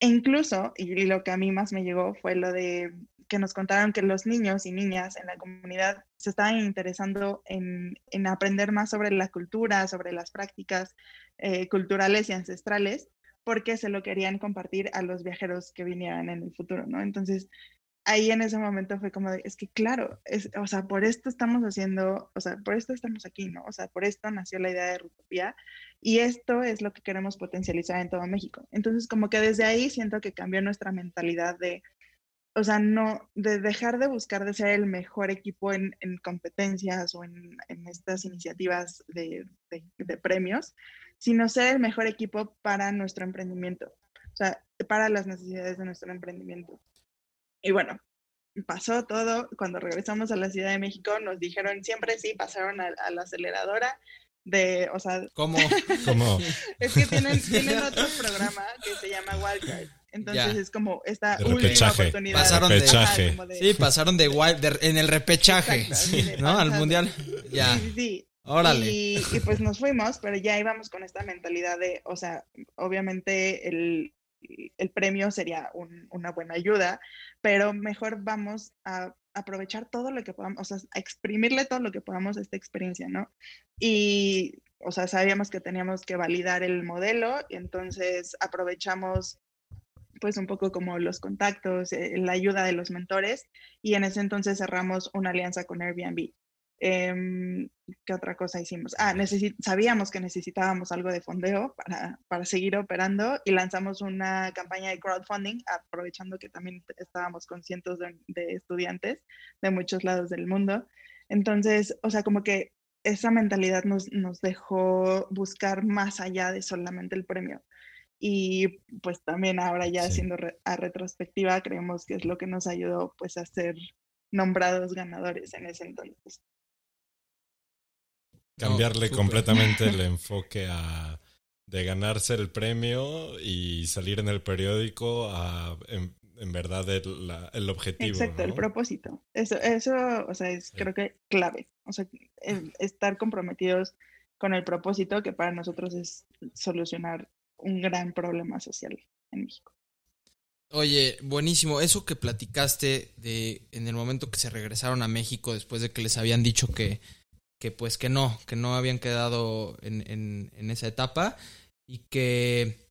E 0.00 0.06
incluso, 0.06 0.72
y 0.76 1.04
lo 1.06 1.24
que 1.24 1.30
a 1.30 1.36
mí 1.36 1.52
más 1.52 1.72
me 1.72 1.82
llegó 1.82 2.14
fue 2.14 2.34
lo 2.34 2.52
de 2.52 2.92
que 3.28 3.38
nos 3.38 3.54
contaron 3.54 3.92
que 3.92 4.02
los 4.02 4.26
niños 4.26 4.66
y 4.66 4.72
niñas 4.72 5.16
en 5.16 5.26
la 5.26 5.36
comunidad 5.36 6.04
se 6.16 6.30
estaban 6.30 6.58
interesando 6.58 7.42
en, 7.46 7.98
en 8.10 8.26
aprender 8.26 8.72
más 8.72 8.90
sobre 8.90 9.10
la 9.10 9.28
cultura, 9.28 9.88
sobre 9.88 10.12
las 10.12 10.30
prácticas 10.30 10.94
eh, 11.38 11.68
culturales 11.68 12.28
y 12.28 12.32
ancestrales, 12.32 13.08
porque 13.42 13.76
se 13.76 13.88
lo 13.88 14.02
querían 14.02 14.38
compartir 14.38 14.90
a 14.92 15.02
los 15.02 15.22
viajeros 15.22 15.72
que 15.72 15.84
vinieran 15.84 16.28
en 16.28 16.42
el 16.42 16.54
futuro, 16.54 16.86
¿no? 16.86 17.00
Entonces, 17.00 17.48
ahí 18.06 18.30
en 18.30 18.40
ese 18.40 18.56
momento 18.56 18.98
fue 19.00 19.10
como 19.10 19.30
de, 19.30 19.42
es 19.44 19.56
que 19.56 19.68
claro, 19.68 20.20
es, 20.24 20.48
o 20.56 20.66
sea, 20.66 20.86
por 20.86 21.04
esto 21.04 21.28
estamos 21.28 21.62
haciendo, 21.62 22.30
o 22.34 22.40
sea, 22.40 22.56
por 22.64 22.74
esto 22.74 22.94
estamos 22.94 23.26
aquí, 23.26 23.48
¿no? 23.48 23.64
O 23.66 23.72
sea, 23.72 23.88
por 23.88 24.04
esto 24.04 24.30
nació 24.30 24.60
la 24.60 24.70
idea 24.70 24.86
de 24.86 24.98
Rutopía 24.98 25.56
y 26.00 26.20
esto 26.20 26.62
es 26.62 26.82
lo 26.82 26.92
que 26.92 27.02
queremos 27.02 27.36
potencializar 27.36 28.00
en 28.00 28.08
todo 28.08 28.26
México. 28.26 28.66
Entonces, 28.70 29.08
como 29.08 29.28
que 29.28 29.40
desde 29.40 29.64
ahí 29.64 29.90
siento 29.90 30.20
que 30.20 30.32
cambió 30.32 30.62
nuestra 30.62 30.92
mentalidad 30.92 31.58
de, 31.58 31.82
o 32.54 32.62
sea, 32.62 32.78
no, 32.78 33.28
de 33.34 33.60
dejar 33.60 33.98
de 33.98 34.06
buscar 34.06 34.44
de 34.44 34.54
ser 34.54 34.68
el 34.68 34.86
mejor 34.86 35.32
equipo 35.32 35.72
en, 35.72 35.96
en 35.98 36.16
competencias 36.18 37.12
o 37.16 37.24
en, 37.24 37.56
en 37.68 37.88
estas 37.88 38.24
iniciativas 38.24 39.04
de, 39.08 39.48
de, 39.70 39.84
de 39.98 40.16
premios, 40.16 40.76
sino 41.18 41.48
ser 41.48 41.74
el 41.74 41.80
mejor 41.80 42.06
equipo 42.06 42.56
para 42.62 42.92
nuestro 42.92 43.24
emprendimiento, 43.24 43.86
o 43.86 44.36
sea, 44.36 44.62
para 44.88 45.08
las 45.08 45.26
necesidades 45.26 45.76
de 45.76 45.84
nuestro 45.84 46.12
emprendimiento. 46.12 46.80
Y 47.66 47.72
bueno, 47.72 47.98
pasó 48.66 49.04
todo. 49.06 49.48
Cuando 49.56 49.78
regresamos 49.80 50.30
a 50.30 50.36
la 50.36 50.50
Ciudad 50.50 50.70
de 50.70 50.78
México, 50.78 51.18
nos 51.20 51.38
dijeron 51.40 51.82
siempre 51.84 52.18
sí, 52.18 52.34
pasaron 52.36 52.80
a, 52.80 52.88
a 53.04 53.10
la 53.10 53.22
aceleradora 53.22 53.98
de, 54.44 54.88
o 54.94 54.98
sea, 55.00 55.22
¿Cómo? 55.34 55.58
¿Cómo? 56.04 56.38
es 56.78 56.92
que 56.94 57.06
tienen, 57.06 57.40
tienen 57.50 57.78
otro 57.78 58.06
programa 58.18 58.62
que 58.84 58.94
se 59.00 59.10
llama 59.10 59.32
Wildcard. 59.36 59.88
Entonces 60.12 60.54
Ya. 60.54 60.60
es 60.60 60.70
como 60.70 61.02
esta 61.04 61.36
De 61.36 61.44
última 61.44 61.60
repechaje. 61.62 62.02
oportunidad. 62.02 62.38
Pasaron 62.38 62.68
de- 62.70 62.76
Ajá, 62.96 63.46
de- 63.46 63.54
Sí, 63.58 63.74
pasaron 63.74 64.16
de 64.16 64.28
wild 64.28 64.60
de- 64.60 64.88
en 64.88 64.96
el 64.96 65.08
repechaje, 65.08 65.80
Exacto, 65.82 66.16
de 66.16 66.36
¿no? 66.38 66.58
Al 66.58 66.70
mundial. 66.70 67.12
Ya, 67.50 67.74
Sí, 67.74 67.80
sí, 67.80 67.92
sí. 67.96 68.28
órale. 68.44 68.86
Y, 68.90 69.16
y 69.32 69.40
pues 69.40 69.60
nos 69.60 69.78
fuimos, 69.80 70.18
pero 70.18 70.36
ya 70.38 70.58
íbamos 70.58 70.88
con 70.88 71.02
esta 71.02 71.22
mentalidad 71.24 71.78
de, 71.78 72.00
o 72.04 72.16
sea, 72.16 72.44
obviamente 72.76 73.68
el, 73.68 74.14
el 74.40 74.90
premio 74.90 75.30
sería 75.30 75.70
un- 75.74 76.06
una 76.10 76.32
buena 76.32 76.54
ayuda, 76.54 77.00
pero 77.40 77.72
mejor 77.72 78.22
vamos 78.22 78.72
a 78.84 79.14
aprovechar 79.34 79.88
todo 79.90 80.10
lo 80.10 80.24
que 80.24 80.32
podamos, 80.32 80.60
o 80.60 80.64
sea, 80.64 80.88
a 80.94 80.98
exprimirle 80.98 81.64
todo 81.66 81.80
lo 81.80 81.92
que 81.92 82.00
podamos 82.00 82.36
a 82.36 82.40
esta 82.40 82.56
experiencia, 82.56 83.08
¿no? 83.08 83.30
Y, 83.78 84.62
o 84.78 84.90
sea, 84.90 85.06
sabíamos 85.06 85.50
que 85.50 85.60
teníamos 85.60 86.02
que 86.02 86.16
validar 86.16 86.62
el 86.62 86.82
modelo, 86.82 87.36
y 87.48 87.56
entonces 87.56 88.36
aprovechamos 88.40 89.38
pues 90.18 90.38
un 90.38 90.46
poco 90.46 90.72
como 90.72 90.98
los 90.98 91.20
contactos, 91.20 91.92
eh, 91.92 92.14
la 92.16 92.32
ayuda 92.32 92.64
de 92.64 92.72
los 92.72 92.90
mentores, 92.90 93.44
y 93.82 93.94
en 93.94 94.04
ese 94.04 94.20
entonces 94.20 94.58
cerramos 94.58 95.10
una 95.12 95.30
alianza 95.30 95.64
con 95.64 95.82
Airbnb. 95.82 96.30
Em, 96.78 97.68
¿Qué 98.04 98.12
otra 98.14 98.36
cosa 98.36 98.60
hicimos? 98.60 98.94
Ah, 98.98 99.14
sabíamos 99.60 100.10
que 100.10 100.20
necesitábamos 100.20 100.92
algo 100.92 101.10
de 101.12 101.20
fondeo 101.22 101.74
para, 101.76 102.18
para 102.28 102.44
seguir 102.44 102.76
operando 102.76 103.38
y 103.44 103.52
lanzamos 103.52 104.02
una 104.02 104.52
campaña 104.52 104.90
de 104.90 104.98
crowdfunding, 105.00 105.58
aprovechando 105.66 106.38
que 106.38 106.48
también 106.50 106.84
estábamos 106.96 107.46
con 107.46 107.62
cientos 107.62 107.98
de, 107.98 108.18
de 108.28 108.54
estudiantes 108.54 109.22
de 109.62 109.70
muchos 109.70 110.04
lados 110.04 110.30
del 110.30 110.46
mundo. 110.46 110.86
Entonces, 111.28 111.98
o 112.02 112.10
sea, 112.10 112.22
como 112.22 112.42
que 112.42 112.72
esa 113.04 113.30
mentalidad 113.30 113.84
nos, 113.84 114.10
nos 114.12 114.40
dejó 114.40 115.28
buscar 115.30 115.84
más 115.84 116.20
allá 116.20 116.52
de 116.52 116.62
solamente 116.62 117.14
el 117.16 117.24
premio. 117.24 117.62
Y 118.18 118.78
pues 119.02 119.22
también 119.24 119.60
ahora 119.60 119.86
ya 119.88 120.02
Sí. 120.02 120.08
haciendo 120.08 120.36
re- 120.36 120.58
a 120.64 120.76
retrospectiva, 120.76 121.60
creemos 121.62 122.06
que 122.06 122.14
es 122.14 122.24
lo 122.24 122.38
que 122.38 122.46
nos 122.46 122.66
ayudó 122.66 123.14
pues 123.18 123.36
a 123.36 123.46
ser 123.46 123.76
nombrados 124.32 124.94
ganadores 124.94 125.54
en 125.54 125.66
ese 125.66 125.84
entonces. 125.86 126.40
Cambiarle 128.58 129.10
completamente 129.10 129.86
el 129.88 130.00
enfoque 130.00 130.66
a 130.70 131.20
de 131.66 131.84
ganarse 131.84 132.34
el 132.34 132.48
premio 132.50 133.38
y 133.40 133.86
salir 133.86 134.20
en 134.20 134.28
el 134.28 134.40
periódico 134.40 135.28
a 135.30 135.76
en, 135.88 136.14
en 136.38 136.52
verdad 136.52 136.88
el, 136.88 137.26
la- 137.26 137.50
el 137.52 137.68
objetivo. 137.68 138.08
Exacto, 138.08 138.42
el 138.42 138.54
propósito. 138.54 139.22
Eso, 139.34 139.56
eso, 139.60 139.94
o 140.28 140.34
sea, 140.34 140.50
es 140.50 140.70
creo 140.70 140.94
que 140.94 141.16
clave. 141.28 141.66
O 141.84 141.92
sea, 141.92 142.06
el 142.40 142.72
estar 142.78 143.18
comprometidos 143.18 143.94
con 144.38 144.54
el 144.54 144.64
propósito 144.64 145.22
que 145.22 145.32
para 145.32 145.52
nosotros 145.52 145.94
es 145.94 146.24
solucionar 146.54 147.28
un 147.58 147.80
gran 147.80 148.12
problema 148.12 148.60
social 148.60 148.98
en 149.32 149.44
México. 149.44 149.72
Oye, 150.70 151.16
buenísimo. 151.22 151.80
Eso 151.80 152.04
que 152.04 152.16
platicaste 152.16 153.12
de 153.16 153.68
en 153.72 153.86
el 153.88 153.94
momento 153.94 154.30
que 154.30 154.38
se 154.40 154.50
regresaron 154.50 155.02
a 155.02 155.08
México 155.08 155.54
después 155.54 155.80
de 155.80 155.90
que 155.92 156.02
les 156.02 156.18
habían 156.18 156.42
dicho 156.42 156.68
que, 156.68 157.00
que 157.58 157.70
pues 157.70 157.98
que 157.98 158.08
no, 158.08 158.38
que 158.46 158.56
no 158.56 158.76
habían 158.76 158.98
quedado 158.98 159.76
en, 159.82 160.04
en, 160.10 160.52
en 160.56 160.70
esa 160.70 160.86
etapa 160.86 161.36
y 161.86 161.98
que 162.10 162.86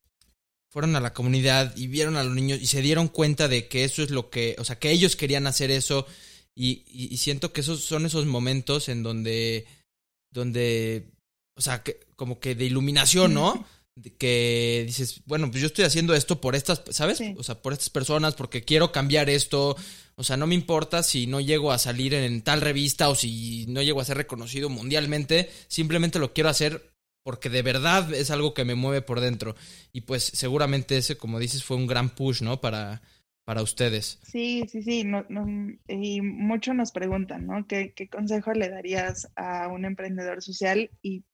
fueron 0.70 0.96
a 0.96 1.00
la 1.00 1.14
comunidad 1.14 1.74
y 1.76 1.86
vieron 1.86 2.16
a 2.16 2.24
los 2.24 2.34
niños 2.34 2.60
y 2.60 2.66
se 2.66 2.82
dieron 2.82 3.08
cuenta 3.08 3.48
de 3.48 3.68
que 3.68 3.84
eso 3.84 4.02
es 4.02 4.10
lo 4.10 4.28
que, 4.28 4.56
o 4.58 4.64
sea, 4.64 4.78
que 4.78 4.90
ellos 4.90 5.16
querían 5.16 5.46
hacer 5.46 5.70
eso 5.70 6.06
y, 6.54 6.84
y, 6.86 7.16
siento 7.18 7.52
que 7.52 7.60
esos 7.60 7.84
son 7.84 8.06
esos 8.06 8.24
momentos 8.24 8.88
en 8.88 9.02
donde, 9.02 9.66
donde, 10.30 11.12
o 11.54 11.60
sea, 11.60 11.82
que, 11.82 12.00
como 12.16 12.40
que 12.40 12.54
de 12.54 12.64
iluminación, 12.64 13.34
¿no? 13.34 13.66
Que 14.18 14.84
dices, 14.86 15.22
bueno, 15.24 15.50
pues 15.50 15.62
yo 15.62 15.68
estoy 15.68 15.84
haciendo 15.84 16.14
esto 16.14 16.40
por 16.40 16.54
estas, 16.54 16.82
¿sabes? 16.90 17.18
Sí. 17.18 17.34
O 17.38 17.42
sea, 17.42 17.62
por 17.62 17.72
estas 17.72 17.90
personas, 17.90 18.34
porque 18.34 18.62
quiero 18.62 18.92
cambiar 18.92 19.30
esto. 19.30 19.76
O 20.16 20.24
sea, 20.24 20.36
no 20.36 20.46
me 20.46 20.54
importa 20.54 21.02
si 21.02 21.26
no 21.26 21.40
llego 21.40 21.72
a 21.72 21.78
salir 21.78 22.12
en 22.14 22.42
tal 22.42 22.60
revista 22.60 23.08
o 23.08 23.14
si 23.14 23.66
no 23.68 23.82
llego 23.82 24.00
a 24.00 24.04
ser 24.04 24.18
reconocido 24.18 24.68
mundialmente. 24.68 25.50
Simplemente 25.68 26.18
lo 26.18 26.32
quiero 26.34 26.50
hacer 26.50 26.92
porque 27.26 27.48
de 27.50 27.62
verdad 27.62 28.14
es 28.14 28.30
algo 28.30 28.54
que 28.54 28.64
me 28.64 28.76
mueve 28.76 29.02
por 29.02 29.20
dentro. 29.20 29.56
Y 29.92 30.02
pues 30.02 30.22
seguramente 30.22 30.96
ese, 30.96 31.16
como 31.16 31.40
dices, 31.40 31.64
fue 31.64 31.76
un 31.76 31.88
gran 31.88 32.10
push, 32.10 32.42
¿no? 32.42 32.60
Para, 32.60 33.02
para 33.44 33.62
ustedes. 33.62 34.20
Sí, 34.22 34.64
sí, 34.70 34.82
sí. 34.82 35.02
No, 35.04 35.24
no, 35.28 35.44
y 35.88 36.20
mucho 36.20 36.72
nos 36.72 36.92
preguntan, 36.92 37.46
¿no? 37.46 37.66
¿Qué, 37.66 37.92
¿Qué 37.96 38.08
consejo 38.08 38.52
le 38.52 38.68
darías 38.68 39.28
a 39.36 39.66
un 39.68 39.84
emprendedor 39.84 40.40
social? 40.40 40.90
Y 41.02 41.24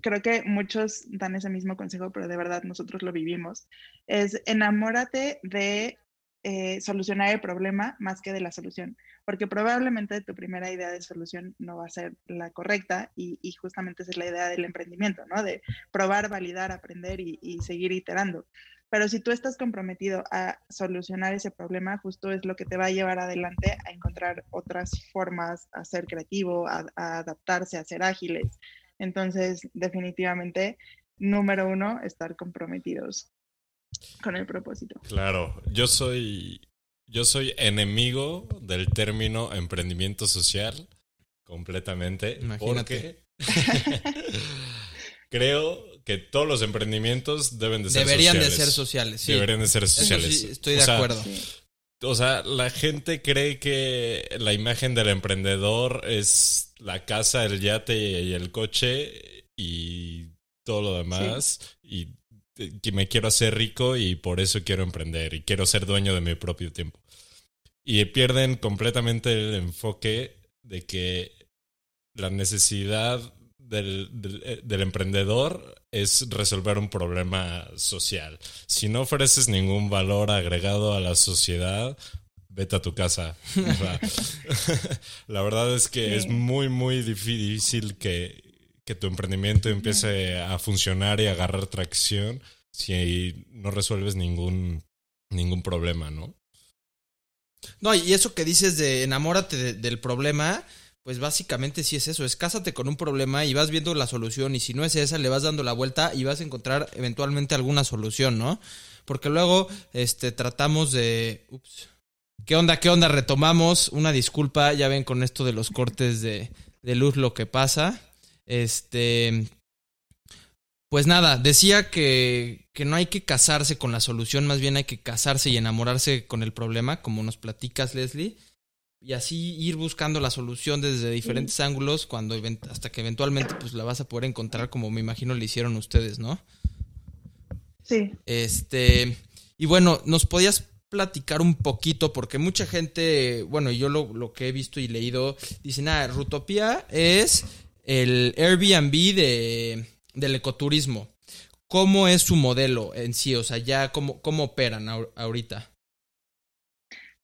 creo 0.00 0.22
que 0.22 0.42
muchos 0.44 1.04
dan 1.08 1.34
ese 1.34 1.50
mismo 1.50 1.76
consejo, 1.76 2.10
pero 2.10 2.28
de 2.28 2.36
verdad 2.36 2.62
nosotros 2.62 3.02
lo 3.02 3.12
vivimos. 3.12 3.68
Es 4.06 4.40
enamórate 4.46 5.40
de 5.42 5.98
eh, 6.44 6.80
solucionar 6.80 7.30
el 7.30 7.40
problema 7.40 7.96
más 8.00 8.20
que 8.20 8.32
de 8.32 8.40
la 8.40 8.50
solución, 8.50 8.96
porque 9.24 9.46
probablemente 9.46 10.20
tu 10.22 10.34
primera 10.34 10.70
idea 10.72 10.90
de 10.90 11.02
solución 11.02 11.54
no 11.58 11.76
va 11.76 11.86
a 11.86 11.90
ser 11.90 12.14
la 12.26 12.50
correcta 12.50 13.12
y, 13.14 13.38
y 13.42 13.52
justamente 13.52 14.02
esa 14.02 14.10
es 14.10 14.16
la 14.16 14.26
idea 14.26 14.48
del 14.48 14.64
emprendimiento, 14.64 15.24
¿no? 15.26 15.42
De 15.42 15.62
probar, 15.92 16.28
validar, 16.28 16.72
aprender 16.72 17.20
y, 17.20 17.38
y 17.42 17.60
seguir 17.60 17.92
iterando. 17.92 18.46
Pero 18.90 19.08
si 19.08 19.20
tú 19.20 19.30
estás 19.30 19.56
comprometido 19.56 20.22
a 20.30 20.58
solucionar 20.68 21.32
ese 21.32 21.50
problema, 21.50 21.96
justo 21.96 22.30
es 22.30 22.44
lo 22.44 22.56
que 22.56 22.66
te 22.66 22.76
va 22.76 22.86
a 22.86 22.90
llevar 22.90 23.20
adelante 23.20 23.78
a 23.86 23.90
encontrar 23.90 24.44
otras 24.50 24.90
formas, 25.12 25.66
a 25.72 25.82
ser 25.86 26.04
creativo, 26.04 26.68
a, 26.68 26.84
a 26.94 27.18
adaptarse, 27.20 27.78
a 27.78 27.84
ser 27.84 28.02
ágiles. 28.02 28.58
Entonces, 29.02 29.62
definitivamente, 29.74 30.78
número 31.18 31.66
uno, 31.68 32.00
estar 32.04 32.36
comprometidos 32.36 33.26
con 34.22 34.36
el 34.36 34.46
propósito. 34.46 35.00
Claro, 35.08 35.60
yo 35.72 35.86
soy 35.88 36.60
yo 37.06 37.24
soy 37.24 37.52
enemigo 37.58 38.48
del 38.62 38.86
término 38.86 39.52
emprendimiento 39.52 40.26
social 40.26 40.88
completamente 41.42 42.38
Imagínate. 42.40 42.64
porque 42.74 43.24
creo 45.28 45.84
que 46.04 46.18
todos 46.18 46.46
los 46.46 46.62
emprendimientos 46.62 47.58
deben 47.58 47.82
de 47.82 47.90
ser 47.90 48.06
Deberían 48.06 48.36
sociales. 48.36 48.58
de 48.58 48.64
ser 48.64 48.72
sociales. 48.72 49.20
Sí. 49.20 49.32
Deberían 49.32 49.60
de 49.60 49.66
ser 49.68 49.88
sociales. 49.88 50.40
sí, 50.40 50.48
estoy 50.50 50.74
O 50.74 50.76
de 50.78 50.82
sea, 50.82 50.94
acuerdo. 50.96 51.22
Sí. 51.22 51.42
O 52.02 52.14
sea, 52.14 52.42
la 52.42 52.70
gente 52.70 53.22
cree 53.22 53.58
que 53.58 54.28
la 54.38 54.52
imagen 54.52 54.94
del 54.94 55.08
emprendedor 55.08 56.02
es 56.06 56.74
la 56.78 57.04
casa, 57.04 57.44
el 57.44 57.60
yate 57.60 58.22
y 58.22 58.34
el 58.34 58.50
coche 58.50 59.44
y 59.56 60.26
todo 60.64 60.82
lo 60.82 60.98
demás. 60.98 61.78
Y 61.82 62.08
que 62.82 62.92
me 62.92 63.08
quiero 63.08 63.28
hacer 63.28 63.56
rico 63.56 63.96
y 63.96 64.14
por 64.16 64.40
eso 64.40 64.62
quiero 64.64 64.82
emprender 64.82 65.34
y 65.34 65.42
quiero 65.42 65.64
ser 65.64 65.86
dueño 65.86 66.14
de 66.14 66.20
mi 66.20 66.34
propio 66.34 66.72
tiempo. 66.72 67.00
Y 67.84 68.04
pierden 68.06 68.56
completamente 68.56 69.32
el 69.32 69.54
enfoque 69.54 70.36
de 70.62 70.84
que 70.84 71.32
la 72.14 72.30
necesidad 72.30 73.32
del, 73.72 74.08
del, 74.12 74.42
eh, 74.44 74.60
del 74.62 74.82
emprendedor 74.82 75.74
es 75.90 76.28
resolver 76.30 76.78
un 76.78 76.88
problema 76.88 77.68
social. 77.76 78.38
Si 78.66 78.88
no 78.88 79.00
ofreces 79.00 79.48
ningún 79.48 79.90
valor 79.90 80.30
agregado 80.30 80.94
a 80.94 81.00
la 81.00 81.16
sociedad, 81.16 81.96
vete 82.48 82.76
a 82.76 82.82
tu 82.82 82.94
casa. 82.94 83.36
O 83.56 83.74
sea, 83.74 84.00
la 85.26 85.42
verdad 85.42 85.74
es 85.74 85.88
que 85.88 86.06
Sí. 86.06 86.14
es 86.14 86.28
muy, 86.28 86.68
muy 86.68 87.02
difícil 87.02 87.96
que, 87.96 88.42
que 88.84 88.94
tu 88.94 89.06
emprendimiento 89.06 89.68
empiece 89.68 90.38
a 90.38 90.58
funcionar 90.58 91.20
y 91.20 91.26
a 91.26 91.32
agarrar 91.32 91.66
tracción 91.66 92.40
si 92.70 93.44
no 93.50 93.70
resuelves 93.70 94.14
ningún, 94.16 94.82
ningún 95.30 95.62
problema, 95.62 96.10
¿no? 96.10 96.34
No, 97.80 97.94
y 97.94 98.12
eso 98.12 98.34
que 98.34 98.44
dices 98.44 98.76
de 98.76 99.02
enamórate 99.04 99.56
de- 99.56 99.74
del 99.74 99.98
problema, 100.00 100.64
pues 101.04 101.18
básicamente 101.18 101.84
sí 101.84 101.96
es 101.96 102.08
eso, 102.08 102.24
es 102.24 102.36
cásate 102.36 102.74
con 102.74 102.88
un 102.88 102.96
problema 102.96 103.44
y 103.44 103.54
vas 103.54 103.70
viendo 103.70 103.94
la 103.94 104.06
solución 104.06 104.54
y 104.54 104.60
si 104.60 104.72
no 104.74 104.84
es 104.84 104.94
esa 104.94 105.18
le 105.18 105.28
vas 105.28 105.42
dando 105.42 105.62
la 105.62 105.72
vuelta 105.72 106.12
y 106.14 106.24
vas 106.24 106.40
a 106.40 106.44
encontrar 106.44 106.88
eventualmente 106.94 107.54
alguna 107.54 107.84
solución, 107.84 108.38
¿no? 108.38 108.60
Porque 109.04 109.28
luego 109.28 109.68
este 109.92 110.30
tratamos 110.30 110.92
de 110.92 111.46
ups, 111.50 111.88
¿Qué 112.44 112.56
onda? 112.56 112.80
¿Qué 112.80 112.90
onda? 112.90 113.08
Retomamos. 113.08 113.88
Una 113.88 114.10
disculpa, 114.10 114.72
ya 114.72 114.88
ven 114.88 115.04
con 115.04 115.22
esto 115.22 115.44
de 115.44 115.52
los 115.52 115.70
cortes 115.70 116.22
de, 116.22 116.50
de 116.82 116.94
luz 116.94 117.16
lo 117.16 117.34
que 117.34 117.46
pasa. 117.46 118.00
Este. 118.46 119.46
Pues 120.88 121.06
nada, 121.06 121.38
decía 121.38 121.88
que, 121.88 122.68
que, 122.74 122.84
no 122.84 122.96
hay 122.96 123.06
que 123.06 123.24
casarse 123.24 123.78
con 123.78 123.92
la 123.92 124.00
solución, 124.00 124.46
más 124.46 124.60
bien 124.60 124.76
hay 124.76 124.84
que 124.84 125.00
casarse 125.00 125.48
y 125.48 125.56
enamorarse 125.56 126.26
con 126.26 126.42
el 126.42 126.52
problema, 126.52 127.00
como 127.00 127.22
nos 127.22 127.38
platicas, 127.38 127.94
Leslie. 127.94 128.36
Y 129.04 129.14
así 129.14 129.56
ir 129.56 129.76
buscando 129.76 130.20
la 130.20 130.30
solución 130.30 130.80
desde 130.80 131.10
diferentes 131.10 131.58
ángulos 131.58 132.06
cuando 132.06 132.40
hasta 132.70 132.92
que 132.92 133.00
eventualmente 133.00 133.54
pues 133.56 133.74
la 133.74 133.82
vas 133.82 134.00
a 134.00 134.08
poder 134.08 134.26
encontrar 134.26 134.70
como 134.70 134.90
me 134.90 135.00
imagino 135.00 135.34
le 135.34 135.44
hicieron 135.44 135.76
ustedes, 135.76 136.20
¿no? 136.20 136.38
Sí. 137.82 138.12
Este, 138.26 139.16
y 139.58 139.66
bueno, 139.66 140.00
nos 140.06 140.26
podías 140.26 140.68
platicar 140.92 141.40
un 141.40 141.54
poquito, 141.54 142.12
porque 142.12 142.36
mucha 142.36 142.66
gente, 142.66 143.44
bueno, 143.44 143.70
yo 143.72 143.88
lo, 143.88 144.12
lo 144.12 144.34
que 144.34 144.48
he 144.48 144.52
visto 144.52 144.78
y 144.78 144.88
leído, 144.88 145.38
dicen, 145.64 145.88
ah, 145.88 146.06
Rutopía 146.06 146.86
es 146.90 147.44
el 147.82 148.34
Airbnb 148.36 148.92
de, 148.92 149.86
del 150.12 150.34
ecoturismo. 150.34 151.08
¿Cómo 151.66 152.08
es 152.08 152.20
su 152.20 152.36
modelo 152.36 152.94
en 152.94 153.14
sí? 153.14 153.34
O 153.34 153.42
sea, 153.42 153.56
ya, 153.56 153.90
¿cómo, 153.90 154.20
cómo 154.20 154.44
operan 154.44 154.86
ahorita? 155.16 155.71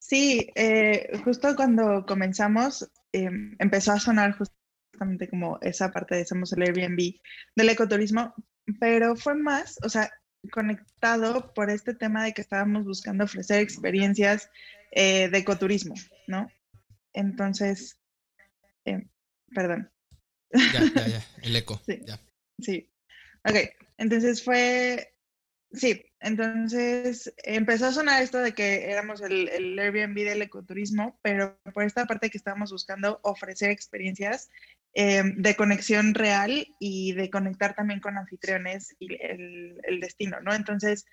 Sí, 0.08 0.50
eh, 0.54 1.20
justo 1.22 1.54
cuando 1.54 2.06
comenzamos, 2.06 2.90
eh, 3.12 3.28
empezó 3.58 3.92
a 3.92 4.00
sonar 4.00 4.32
justamente 4.38 5.28
como 5.28 5.58
esa 5.60 5.90
parte 5.90 6.14
de 6.14 6.24
somos 6.24 6.50
el 6.54 6.62
Airbnb 6.62 7.20
del 7.54 7.68
ecoturismo, 7.68 8.34
pero 8.80 9.16
fue 9.16 9.34
más, 9.34 9.78
o 9.82 9.90
sea, 9.90 10.10
conectado 10.50 11.52
por 11.52 11.68
este 11.68 11.92
tema 11.92 12.24
de 12.24 12.32
que 12.32 12.40
estábamos 12.40 12.86
buscando 12.86 13.24
ofrecer 13.24 13.60
experiencias 13.60 14.48
eh, 14.92 15.28
de 15.28 15.36
ecoturismo, 15.36 15.94
¿no? 16.26 16.50
Entonces, 17.12 18.00
perdón. 19.54 19.92
Ya, 20.72 20.80
ya, 20.94 21.06
ya, 21.06 21.24
el 21.42 21.54
eco. 21.54 21.78
Sí, 21.86 22.00
ya. 22.06 22.18
sí. 22.58 22.90
Ok, 23.44 23.56
entonces 23.98 24.42
fue, 24.42 25.14
sí, 25.70 26.02
entonces 26.20 27.32
empezó 27.38 27.86
a 27.86 27.92
sonar 27.92 28.22
esto 28.22 28.38
de 28.38 28.52
que 28.52 28.90
éramos 28.90 29.20
el, 29.20 29.48
el 29.48 29.78
Airbnb 29.78 30.16
del 30.16 30.42
ecoturismo, 30.42 31.18
pero 31.22 31.58
por 31.72 31.84
esta 31.84 32.06
parte 32.06 32.30
que 32.30 32.38
estábamos 32.38 32.72
buscando 32.72 33.20
ofrecer 33.22 33.70
experiencias 33.70 34.48
eh, 34.94 35.22
de 35.36 35.54
conexión 35.54 36.14
real 36.14 36.66
y 36.80 37.12
de 37.12 37.30
conectar 37.30 37.74
también 37.74 38.00
con 38.00 38.18
anfitriones 38.18 38.96
y 38.98 39.14
el, 39.22 39.80
el, 39.84 40.00
destino, 40.00 40.40
¿no? 40.40 40.52
Entonces, 40.52 41.06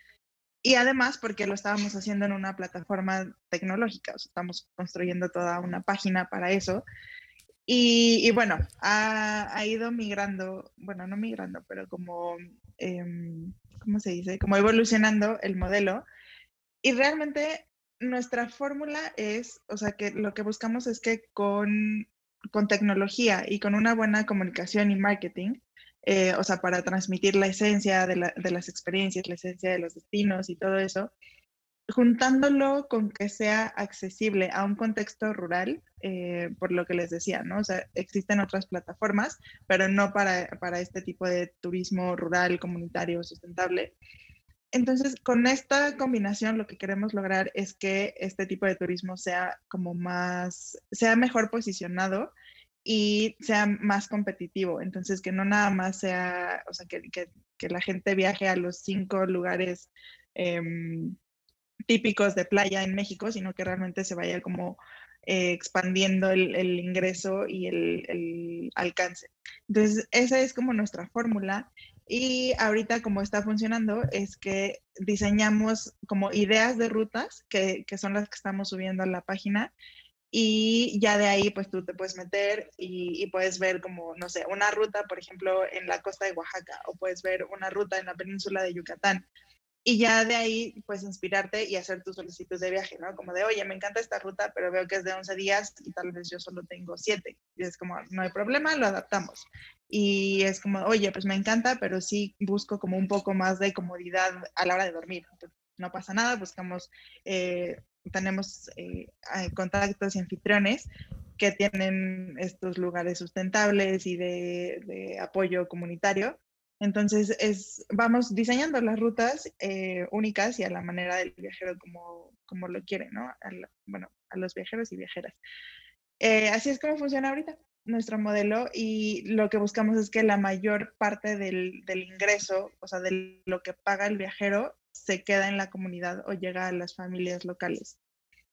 y 0.64 0.74
además 0.74 1.20
porque 1.20 1.46
lo 1.46 1.54
estábamos 1.54 1.96
haciendo 1.96 2.26
en 2.26 2.32
una 2.32 2.56
plataforma 2.56 3.36
tecnológica, 3.50 4.14
estamos 4.16 4.68
construyendo 4.76 5.30
toda 5.30 5.60
una 5.60 5.82
página 5.82 6.30
para 6.30 6.52
eso. 6.52 6.84
Y, 7.68 8.30
bueno, 8.32 8.60
ha, 8.80 9.56
ha, 9.56 9.66
ido 9.66 9.92
migrando, 9.92 10.72
bueno, 10.78 11.08
no 11.08 11.18
migrando, 11.18 11.64
pero 11.68 11.88
como, 11.88 12.38
eh, 12.78 13.04
¿cómo 13.80 14.00
se 14.00 14.12
dice? 14.12 14.40
Como 14.40 14.58
evolucionando 14.58 15.40
el 15.42 15.56
modelo. 15.56 16.06
Y 16.82 16.94
realmente 16.94 17.68
nuestra 18.00 18.50
fórmula 18.50 19.14
es, 19.18 19.62
o 19.68 19.78
sea, 19.78 19.94
que 19.94 20.12
lo 20.12 20.34
que 20.34 20.44
buscamos 20.44 20.88
es 20.88 21.00
que 21.00 21.24
con 21.34 22.08
con 22.52 22.68
tecnología 22.68 23.44
y 23.48 23.60
con 23.60 23.76
una 23.76 23.96
buena 23.96 24.26
comunicación 24.26 24.92
y 24.92 24.96
marketing, 24.96 25.56
eh, 26.04 26.34
o 26.38 26.44
sea, 26.44 26.58
para 26.58 26.84
transmitir 26.84 27.36
la 27.36 27.48
esencia 27.48 28.06
de, 28.06 28.16
la, 28.16 28.34
de, 28.36 28.52
las 28.52 28.70
experiencias, 28.70 29.28
la 29.28 29.36
esencia 29.36 29.72
de 29.72 29.80
los 29.80 29.96
destinos 29.96 30.50
y 30.50 30.56
todo 30.56 30.78
eso, 30.78 31.12
juntándolo 31.90 32.88
con 32.88 33.12
que 33.12 33.30
sea 33.30 33.68
accesible 33.68 34.50
a 34.52 34.64
un 34.64 34.76
contexto 34.76 35.34
rural, 35.34 35.84
eh, 36.02 36.50
por 36.60 36.72
lo 36.72 36.86
que 36.86 36.96
les 36.96 37.10
decía, 37.10 37.44
¿no? 37.44 37.60
O 37.60 37.64
sea, 37.64 37.88
existen 37.94 38.40
otras 38.40 38.66
plataformas, 38.66 39.38
pero 39.68 39.88
no 39.88 40.12
para, 40.12 40.48
para 40.60 40.80
este 40.80 41.02
tipo 41.02 41.28
de 41.28 41.54
turismo 41.62 42.16
rural, 42.16 42.60
comunitario, 42.60 43.24
sustentable. 43.24 43.94
Entonces, 44.72 45.16
con 45.22 45.48
esta 45.48 45.96
combinación 45.96 46.58
lo 46.58 46.68
que 46.68 46.78
queremos 46.78 47.14
lograr 47.14 47.52
es 47.54 47.76
que 47.76 48.16
este 48.18 48.46
tipo 48.46 48.66
de 48.66 48.76
turismo 48.76 49.16
sea 49.16 49.58
como 49.68 49.94
más, 49.94 50.78
sea 50.92 51.16
mejor 51.16 51.50
posicionado 51.52 52.34
y 52.84 53.38
sea 53.40 53.68
más 53.68 54.08
competitivo. 54.08 54.82
Entonces, 54.82 55.22
que 55.22 55.32
no 55.32 55.46
nada 55.46 55.70
más 55.70 56.00
sea, 56.00 56.64
o 56.70 56.74
sea, 56.74 56.88
que, 56.88 57.04
que, 57.12 57.30
que 57.58 57.70
la 57.70 57.80
gente 57.80 58.16
viaje 58.16 58.48
a 58.48 58.56
los 58.56 58.80
cinco 58.80 59.26
lugares 59.26 59.90
eh, 60.34 60.62
típicos 61.86 62.36
de 62.36 62.46
playa 62.46 62.84
en 62.84 62.96
México, 62.96 63.32
sino 63.32 63.54
que 63.54 63.64
realmente 63.64 64.04
se 64.04 64.16
vaya 64.16 64.42
como 64.42 64.78
eh, 65.28 65.54
expandiendo 65.54 66.30
el, 66.30 66.56
el, 66.56 66.80
ingreso 66.80 67.48
y 67.48 67.68
el, 67.68 68.06
el 68.08 68.72
alcance. 68.76 69.32
Entonces, 69.68 70.08
esa 70.12 70.40
es 70.40 70.54
como 70.54 70.74
nuestra 70.74 71.08
fórmula. 71.08 71.72
Y 72.08 72.54
ahorita 72.60 73.02
como 73.02 73.24
está 73.24 73.42
funcionando 73.42 74.04
es 74.12 74.38
que 74.38 74.84
diseñamos 75.00 75.96
como 76.08 76.32
ideas 76.32 76.78
de 76.78 76.90
rutas, 76.90 77.44
que, 77.50 77.86
que, 77.88 77.98
son 77.98 78.14
las 78.14 78.30
que 78.30 78.36
estamos 78.36 78.70
subiendo 78.70 79.02
a 79.02 79.08
la 79.08 79.22
página, 79.22 79.74
y 80.30 81.00
ya 81.00 81.18
de 81.18 81.28
ahí 81.28 81.50
pues 81.50 81.70
tú 81.72 81.84
te 81.84 81.94
puedes 81.94 82.18
meter 82.18 82.70
y, 82.78 83.24
y, 83.24 83.28
puedes 83.28 83.58
ver 83.58 83.82
como, 83.82 84.14
no 84.18 84.30
sé, 84.30 84.46
una 84.50 84.70
ruta, 84.70 85.04
por 85.10 85.18
ejemplo, 85.18 85.64
en 85.72 85.88
la 85.88 86.02
costa 86.02 86.26
de 86.26 86.34
Oaxaca, 86.34 86.82
o 86.88 86.96
puedes 86.96 87.24
ver 87.24 87.46
una 87.46 87.70
ruta 87.72 87.98
en 87.98 88.06
la 88.06 88.14
península 88.14 88.62
de 88.62 88.74
Yucatán, 88.74 89.26
y 89.88 90.00
ya 90.00 90.26
de 90.26 90.36
ahí 90.36 90.84
pues 90.88 91.04
inspirarte 91.04 91.70
y 91.70 91.76
hacer 91.76 92.02
tus 92.02 92.16
solicitudes 92.16 92.60
de 92.60 92.72
viaje, 92.72 92.98
¿no? 93.00 93.16
Como 93.16 93.34
de, 93.34 93.44
oye, 93.44 93.64
me 93.66 93.76
encanta 93.76 94.00
esta 94.00 94.18
ruta, 94.18 94.52
pero 94.56 94.72
veo 94.72 94.88
que 94.88 94.96
es 94.96 95.04
de 95.04 95.14
11 95.14 95.36
días 95.36 95.76
y 95.86 95.92
tal 95.92 96.12
vez 96.12 96.28
yo 96.28 96.40
solo 96.40 96.64
tengo 96.64 96.98
7. 96.98 97.38
Y 97.56 97.64
es 97.64 97.78
como, 97.78 97.96
no 98.10 98.24
hay 98.24 98.32
problema, 98.32 98.76
lo 98.76 98.88
adaptamos. 98.88 99.46
Y 99.88 100.42
es 100.42 100.60
como, 100.60 100.80
oye, 100.86 101.12
pues 101.12 101.26
me 101.26 101.36
encanta, 101.36 101.78
pero 101.80 102.02
sí 102.02 102.36
busco 102.40 102.80
como 102.80 102.98
un 102.98 103.08
poco 103.08 103.36
más 103.36 103.60
de 103.60 103.74
comodidad 103.74 104.32
a 104.56 104.66
la 104.66 104.74
hora 104.74 104.86
de 104.86 104.92
dormir. 104.92 105.28
No 105.78 105.92
pasa 105.92 106.16
nada, 106.16 106.36
buscamos, 106.36 106.90
eh, 107.24 107.80
tenemos 108.12 108.72
eh, 108.78 109.06
contactos 109.54 110.16
y 110.16 110.20
anfitriones 110.20 110.90
que 111.38 111.52
tienen 111.52 112.38
estos 112.40 112.80
lugares 112.80 113.20
sustentables 113.20 114.08
y 114.08 114.18
de 114.18 115.20
apoyo 115.22 115.68
comunitario 115.68 116.40
entonces, 116.80 117.36
es, 117.40 117.86
vamos 117.90 118.36
diseñando 118.36 118.82
las 118.82 119.00
rutas 119.00 119.52
eh, 119.60 120.08
únicas 120.12 120.60
y 120.60 120.64
a 120.64 120.70
la 120.70 120.82
manera 120.82 121.16
del 121.18 121.34
viajero 121.38 121.78
como, 121.80 122.32
como 122.46 122.68
lo 122.68 122.84
quiere, 122.84 123.10
¿no? 123.12 123.28
Bueno, 123.86 124.12
a 124.30 124.38
los 124.38 124.54
viajeros 124.54 124.92
y 124.92 124.98
viajeras. 124.98 125.34
Eh, 126.20 126.50
así 126.50 126.70
es 126.70 126.80
como 126.80 126.98
funciona 126.98 127.30
ahorita 127.30 127.58
nuestro 127.86 128.18
modelo 128.18 128.68
y 128.74 129.22
lo 129.28 129.50
que 129.50 129.58
buscamos 129.58 129.98
es 129.98 130.10
que 130.10 130.24
la 130.24 130.38
mayor 130.38 130.96
parte 130.98 131.38
del, 131.38 131.84
del 131.86 132.04
ingreso, 132.04 132.72
o 132.80 132.88
sea, 132.88 133.00
de 133.00 133.42
lo 133.46 133.62
que 133.62 133.74
paga 133.74 134.08
el 134.08 134.18
viajero, 134.18 134.76
se 134.92 135.24
queda 135.24 135.48
en 135.48 135.58
la 135.58 135.70
comunidad 135.70 136.24
o 136.28 136.34
llega 136.34 136.68
a 136.68 136.72
las 136.72 136.96
familias 136.96 137.46
locales. 137.46 138.00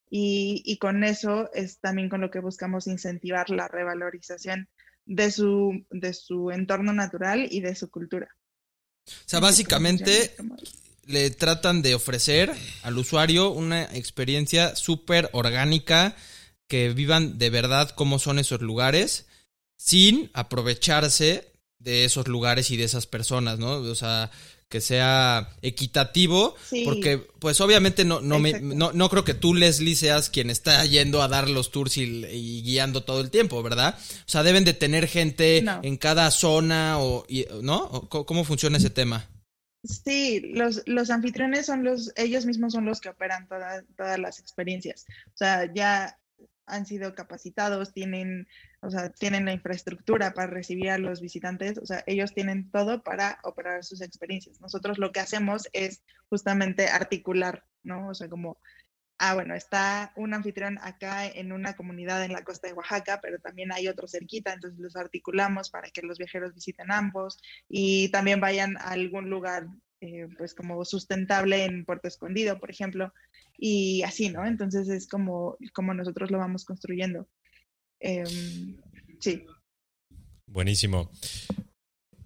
Y, 0.09 0.61
y, 0.65 0.77
con 0.77 1.03
eso 1.03 1.51
es 1.53 1.79
también 1.79 2.09
con 2.09 2.21
lo 2.21 2.29
que 2.29 2.39
buscamos 2.39 2.85
incentivar 2.85 3.49
la 3.49 3.67
revalorización 3.67 4.69
de 5.05 5.31
su, 5.31 5.85
de 5.89 6.13
su 6.13 6.51
entorno 6.51 6.93
natural 6.93 7.47
y 7.49 7.61
de 7.61 7.75
su 7.75 7.89
cultura. 7.89 8.29
O 9.07 9.11
sea, 9.25 9.39
básicamente 9.39 10.35
le 11.05 11.29
tratan 11.31 11.81
de 11.81 11.95
ofrecer 11.95 12.51
al 12.83 12.97
usuario 12.97 13.49
una 13.49 13.83
experiencia 13.83 14.75
súper 14.75 15.29
orgánica, 15.33 16.15
que 16.67 16.89
vivan 16.89 17.37
de 17.37 17.49
verdad 17.49 17.89
cómo 17.89 18.19
son 18.19 18.39
esos 18.39 18.61
lugares, 18.61 19.27
sin 19.77 20.31
aprovecharse 20.33 21.51
de 21.79 22.05
esos 22.05 22.27
lugares 22.27 22.71
y 22.71 22.77
de 22.77 22.85
esas 22.85 23.05
personas, 23.05 23.59
¿no? 23.59 23.73
O 23.73 23.95
sea, 23.95 24.31
que 24.69 24.81
sea 24.81 25.49
equitativo, 25.61 26.55
sí. 26.67 26.83
porque 26.85 27.19
pues 27.39 27.61
obviamente 27.61 28.05
no, 28.05 28.21
no, 28.21 28.39
me, 28.39 28.59
no, 28.59 28.91
no, 28.91 29.09
creo 29.09 29.23
que 29.23 29.33
tú, 29.33 29.53
Leslie, 29.53 29.95
seas 29.95 30.29
quien 30.29 30.49
está 30.49 30.83
yendo 30.85 31.21
a 31.21 31.27
dar 31.27 31.49
los 31.49 31.71
tours 31.71 31.97
y, 31.97 32.25
y 32.25 32.61
guiando 32.63 33.03
todo 33.03 33.21
el 33.21 33.29
tiempo, 33.29 33.61
¿verdad? 33.61 33.97
O 33.99 34.29
sea, 34.29 34.43
deben 34.43 34.65
de 34.65 34.73
tener 34.73 35.07
gente 35.07 35.61
no. 35.61 35.79
en 35.83 35.97
cada 35.97 36.31
zona, 36.31 36.99
o, 36.99 37.25
¿no? 37.61 38.09
¿Cómo 38.09 38.43
funciona 38.43 38.77
ese 38.77 38.89
tema? 38.89 39.29
Sí, 39.83 40.39
los, 40.53 40.81
los 40.85 41.09
anfitriones 41.09 41.65
son 41.65 41.83
los, 41.83 42.13
ellos 42.15 42.45
mismos 42.45 42.71
son 42.73 42.85
los 42.85 43.01
que 43.01 43.09
operan 43.09 43.47
toda, 43.47 43.83
todas 43.97 44.17
las 44.17 44.39
experiencias. 44.39 45.05
O 45.27 45.37
sea, 45.37 45.71
ya 45.73 46.17
han 46.65 46.85
sido 46.85 47.13
capacitados, 47.15 47.93
tienen, 47.93 48.47
o 48.83 48.91
sea, 48.91 49.09
tienen 49.09 49.45
la 49.45 49.53
infraestructura 49.53 50.33
para 50.33 50.51
recibir 50.51 50.89
a 50.89 50.97
los 50.97 51.21
visitantes, 51.21 51.77
o 51.77 51.85
sea, 51.85 52.03
ellos 52.05 52.33
tienen 52.33 52.69
todo 52.69 53.01
para 53.01 53.39
operar 53.43 53.83
sus 53.83 54.01
experiencias. 54.01 54.59
Nosotros 54.59 54.97
lo 54.97 55.11
que 55.11 55.21
hacemos 55.21 55.69
es 55.73 56.03
justamente 56.27 56.87
articular, 56.89 57.65
¿no? 57.83 58.09
O 58.09 58.13
sea, 58.13 58.27
como, 58.29 58.59
ah, 59.17 59.35
bueno, 59.35 59.55
está 59.55 60.11
un 60.17 60.33
anfitrión 60.33 60.77
acá 60.81 61.25
en 61.27 61.53
una 61.53 61.75
comunidad 61.75 62.23
en 62.25 62.33
la 62.33 62.43
costa 62.43 62.67
de 62.67 62.73
Oaxaca, 62.73 63.19
pero 63.21 63.39
también 63.39 63.71
hay 63.71 63.87
otro 63.87 64.07
cerquita, 64.07 64.53
entonces 64.53 64.79
los 64.79 64.95
articulamos 64.95 65.69
para 65.69 65.89
que 65.89 66.01
los 66.01 66.17
viajeros 66.17 66.53
visiten 66.53 66.91
ambos 66.91 67.39
y 67.69 68.09
también 68.09 68.41
vayan 68.41 68.77
a 68.77 68.91
algún 68.91 69.29
lugar 69.29 69.67
eh, 70.01 70.27
pues 70.37 70.53
como 70.53 70.83
sustentable 70.83 71.63
en 71.63 71.85
Puerto 71.85 72.09
Escondido, 72.09 72.59
por 72.59 72.69
ejemplo, 72.69 73.13
y 73.57 74.03
así, 74.03 74.29
¿no? 74.29 74.45
Entonces 74.45 74.89
es 74.89 75.07
como, 75.07 75.57
como 75.73 75.93
nosotros 75.93 76.29
lo 76.29 76.39
vamos 76.39 76.65
construyendo. 76.65 77.29
Em, 78.03 78.77
sí. 79.19 79.45
Buenísimo. 80.45 81.09